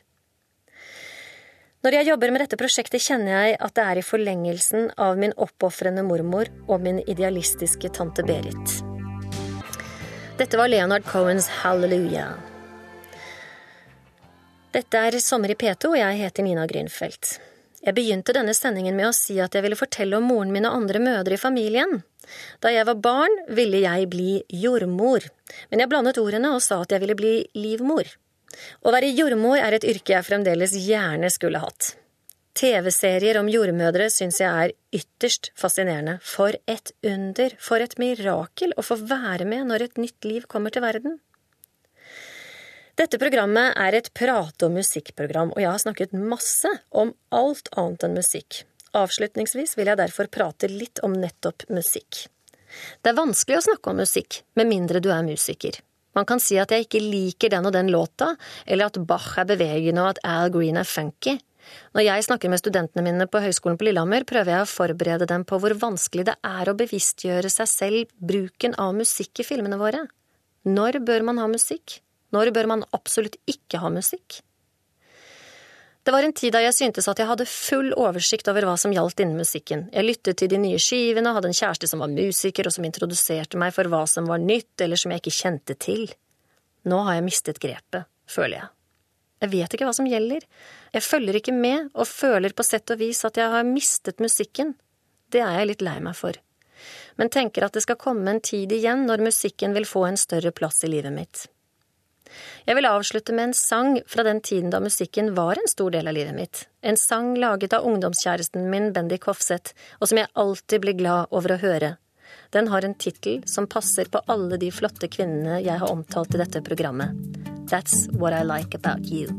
Når 1.83 1.97
jeg 1.97 2.07
jobber 2.07 2.31
med 2.31 2.39
dette 2.39 2.55
prosjektet, 2.55 3.03
kjenner 3.03 3.33
jeg 3.33 3.55
at 3.59 3.73
det 3.75 3.83
er 3.83 3.99
i 3.99 4.05
forlengelsen 4.07 4.85
av 5.03 5.17
min 5.19 5.33
oppofrende 5.35 6.05
mormor 6.07 6.47
og 6.63 6.79
min 6.79 7.01
idealistiske 7.03 7.91
tante 7.91 8.23
Berit. 8.23 8.77
Dette 10.39 10.55
var 10.55 10.71
Leonard 10.71 11.03
Cohens 11.03 11.49
Hallelujah. 11.59 12.37
Dette 14.71 15.03
er 15.09 15.19
Sommer 15.19 15.51
i 15.51 15.59
P2, 15.59 15.91
og 15.91 15.99
jeg 15.99 16.23
heter 16.23 16.47
Nina 16.47 16.63
Grünfeldt. 16.71 17.35
Jeg 17.83 17.97
begynte 17.99 18.31
denne 18.31 18.55
sendingen 18.55 18.95
med 18.95 19.09
å 19.09 19.13
si 19.17 19.35
at 19.43 19.51
jeg 19.51 19.67
ville 19.67 19.75
fortelle 19.75 20.15
om 20.15 20.31
moren 20.31 20.55
min 20.55 20.63
og 20.69 20.79
andre 20.79 21.03
mødre 21.03 21.35
i 21.35 21.41
familien. 21.41 21.99
Da 22.63 22.71
jeg 22.71 22.87
var 22.87 23.03
barn, 23.03 23.41
ville 23.51 23.83
jeg 23.83 24.07
bli 24.07 24.39
jordmor, 24.47 25.27
men 25.67 25.83
jeg 25.83 25.91
blandet 25.91 26.23
ordene 26.23 26.55
og 26.55 26.63
sa 26.63 26.79
at 26.79 26.95
jeg 26.95 27.03
ville 27.03 27.19
bli 27.19 27.41
livmor. 27.59 28.07
Å 28.83 28.93
være 28.93 29.11
jordmor 29.13 29.57
er 29.59 29.77
et 29.77 29.87
yrke 29.87 30.15
jeg 30.15 30.27
fremdeles 30.27 30.75
gjerne 30.77 31.29
skulle 31.33 31.61
hatt. 31.63 31.93
TV-serier 32.53 33.39
om 33.39 33.49
jordmødre 33.49 34.11
syns 34.13 34.37
jeg 34.41 34.49
er 34.49 34.73
ytterst 34.93 35.49
fascinerende. 35.57 36.19
For 36.21 36.53
et 36.69 36.91
under, 37.01 37.55
for 37.57 37.81
et 37.81 37.95
mirakel 38.01 38.75
å 38.77 38.85
få 38.85 38.99
være 39.01 39.47
med 39.49 39.71
når 39.71 39.87
et 39.87 40.01
nytt 40.01 40.27
liv 40.29 40.45
kommer 40.51 40.73
til 40.73 40.85
verden. 40.85 41.17
Dette 42.93 43.17
programmet 43.17 43.73
er 43.81 43.97
et 43.97 44.11
prate- 44.13 44.67
og 44.67 44.75
musikkprogram, 44.75 45.55
og 45.55 45.63
jeg 45.63 45.71
har 45.71 45.81
snakket 45.81 46.13
masse 46.13 46.69
om 46.91 47.15
alt 47.33 47.71
annet 47.73 48.05
enn 48.05 48.19
musikk. 48.19 48.61
Avslutningsvis 48.93 49.73
vil 49.79 49.89
jeg 49.89 49.97
derfor 49.97 50.29
prate 50.29 50.69
litt 50.69 51.01
om 51.01 51.15
nettopp 51.17 51.65
musikk. 51.73 52.27
Det 53.01 53.09
er 53.09 53.17
vanskelig 53.17 53.57
å 53.57 53.65
snakke 53.65 53.89
om 53.89 53.97
musikk, 54.03 54.43
med 54.53 54.69
mindre 54.69 55.01
du 55.01 55.09
er 55.13 55.25
musiker. 55.25 55.81
Man 56.13 56.27
kan 56.29 56.41
si 56.43 56.59
at 56.61 56.73
jeg 56.73 56.85
ikke 56.85 57.01
liker 57.01 57.53
den 57.53 57.65
og 57.69 57.73
den 57.75 57.89
låta, 57.93 58.33
eller 58.65 58.91
at 58.91 58.99
Bach 59.07 59.33
er 59.41 59.49
bevegende 59.49 60.03
og 60.03 60.13
at 60.13 60.21
Al 60.27 60.53
Green 60.53 60.77
er 60.77 60.87
funky. 60.87 61.39
Når 61.95 62.05
jeg 62.05 62.25
snakker 62.27 62.51
med 62.51 62.61
studentene 62.61 63.05
mine 63.05 63.27
på 63.31 63.41
Høgskolen 63.43 63.77
på 63.79 63.87
Lillehammer, 63.87 64.25
prøver 64.27 64.51
jeg 64.51 64.65
å 64.65 64.69
forberede 64.69 65.27
dem 65.29 65.45
på 65.47 65.59
hvor 65.61 65.75
vanskelig 65.79 66.27
det 66.29 66.35
er 66.45 66.69
å 66.69 66.77
bevisstgjøre 66.77 67.51
seg 67.51 67.69
selv 67.71 68.15
bruken 68.19 68.75
av 68.81 68.93
musikk 68.97 69.41
i 69.41 69.47
filmene 69.47 69.79
våre. 69.81 70.03
Når 70.67 70.99
bør 71.07 71.25
man 71.29 71.39
ha 71.41 71.47
musikk? 71.51 72.01
Når 72.35 72.51
bør 72.55 72.69
man 72.71 72.87
absolutt 72.95 73.39
ikke 73.49 73.81
ha 73.83 73.91
musikk? 73.93 74.41
Det 76.03 76.11
var 76.11 76.23
en 76.23 76.33
tid 76.35 76.51
da 76.51 76.59
jeg 76.59 76.75
syntes 76.75 77.07
at 77.07 77.19
jeg 77.21 77.29
hadde 77.29 77.47
full 77.47 77.93
oversikt 77.95 78.49
over 78.51 78.65
hva 78.67 78.75
som 78.79 78.91
gjaldt 78.91 79.21
innen 79.23 79.39
musikken. 79.39 79.85
Jeg 79.93 80.03
lyttet 80.03 80.41
til 80.41 80.51
de 80.51 80.59
nye 80.59 80.79
skivene, 80.81 81.31
hadde 81.31 81.47
en 81.47 81.55
kjæreste 81.55 81.87
som 81.87 82.03
var 82.03 82.11
musiker, 82.11 82.67
og 82.67 82.75
som 82.75 82.83
introduserte 82.83 83.59
meg 83.61 83.71
for 83.75 83.87
hva 83.87 84.03
som 84.09 84.27
var 84.27 84.43
nytt, 84.43 84.75
eller 84.83 84.99
som 84.99 85.13
jeg 85.13 85.23
ikke 85.23 85.37
kjente 85.37 85.77
til. 85.79 86.09
Nå 86.91 86.99
har 87.07 87.17
jeg 87.17 87.27
mistet 87.29 87.61
grepet, 87.63 88.09
føler 88.27 88.57
jeg. 88.57 88.71
Jeg 89.43 89.51
vet 89.51 89.75
ikke 89.75 89.87
hva 89.87 89.95
som 89.95 90.07
gjelder. 90.07 90.43
Jeg 90.91 91.03
følger 91.07 91.39
ikke 91.39 91.55
med, 91.55 91.89
og 91.95 92.07
føler 92.07 92.55
på 92.55 92.67
sett 92.67 92.91
og 92.95 92.99
vis 92.99 93.23
at 93.27 93.39
jeg 93.39 93.51
har 93.55 93.67
mistet 93.67 94.23
musikken. 94.23 94.75
Det 95.31 95.39
er 95.43 95.61
jeg 95.61 95.71
litt 95.71 95.87
lei 95.87 95.97
meg 96.03 96.19
for. 96.19 96.35
Men 97.15 97.31
tenker 97.31 97.63
at 97.63 97.75
det 97.75 97.83
skal 97.85 97.99
komme 97.99 98.27
en 98.27 98.43
tid 98.43 98.71
igjen 98.75 99.07
når 99.07 99.23
musikken 99.23 99.75
vil 99.75 99.87
få 99.87 100.05
en 100.09 100.19
større 100.19 100.51
plass 100.55 100.83
i 100.83 100.91
livet 100.91 101.15
mitt. 101.15 101.47
Jeg 102.67 102.77
vil 102.77 102.87
avslutte 102.89 103.35
med 103.35 103.49
en 103.49 103.57
sang 103.57 103.97
fra 104.09 104.25
den 104.27 104.41
tiden 104.41 104.71
da 104.73 104.81
musikken 104.83 105.33
var 105.37 105.59
en 105.59 105.71
stor 105.71 105.93
del 105.95 106.07
av 106.09 106.17
livet 106.17 106.35
mitt. 106.37 106.65
En 106.81 106.99
sang 106.99 107.33
laget 107.39 107.73
av 107.77 107.87
ungdomskjæresten 107.89 108.69
min 108.71 108.91
Bendik 108.95 109.27
Hofseth, 109.29 109.73
og 109.99 110.09
som 110.09 110.21
jeg 110.21 110.31
alltid 110.33 110.83
blir 110.83 110.97
glad 110.99 111.31
over 111.31 111.55
å 111.55 111.61
høre. 111.63 111.95
Den 112.53 112.69
har 112.69 112.85
en 112.85 112.95
tittel 112.95 113.41
som 113.49 113.67
passer 113.67 114.09
på 114.13 114.21
alle 114.29 114.59
de 114.61 114.69
flotte 114.71 115.09
kvinnene 115.09 115.61
jeg 115.65 115.81
har 115.81 115.91
omtalt 115.91 116.35
i 116.35 116.41
dette 116.43 116.61
programmet. 116.65 117.17
That's 117.71 118.05
What 118.11 118.33
I 118.33 118.43
Like 118.45 118.77
About 118.77 119.09
You. 119.09 119.31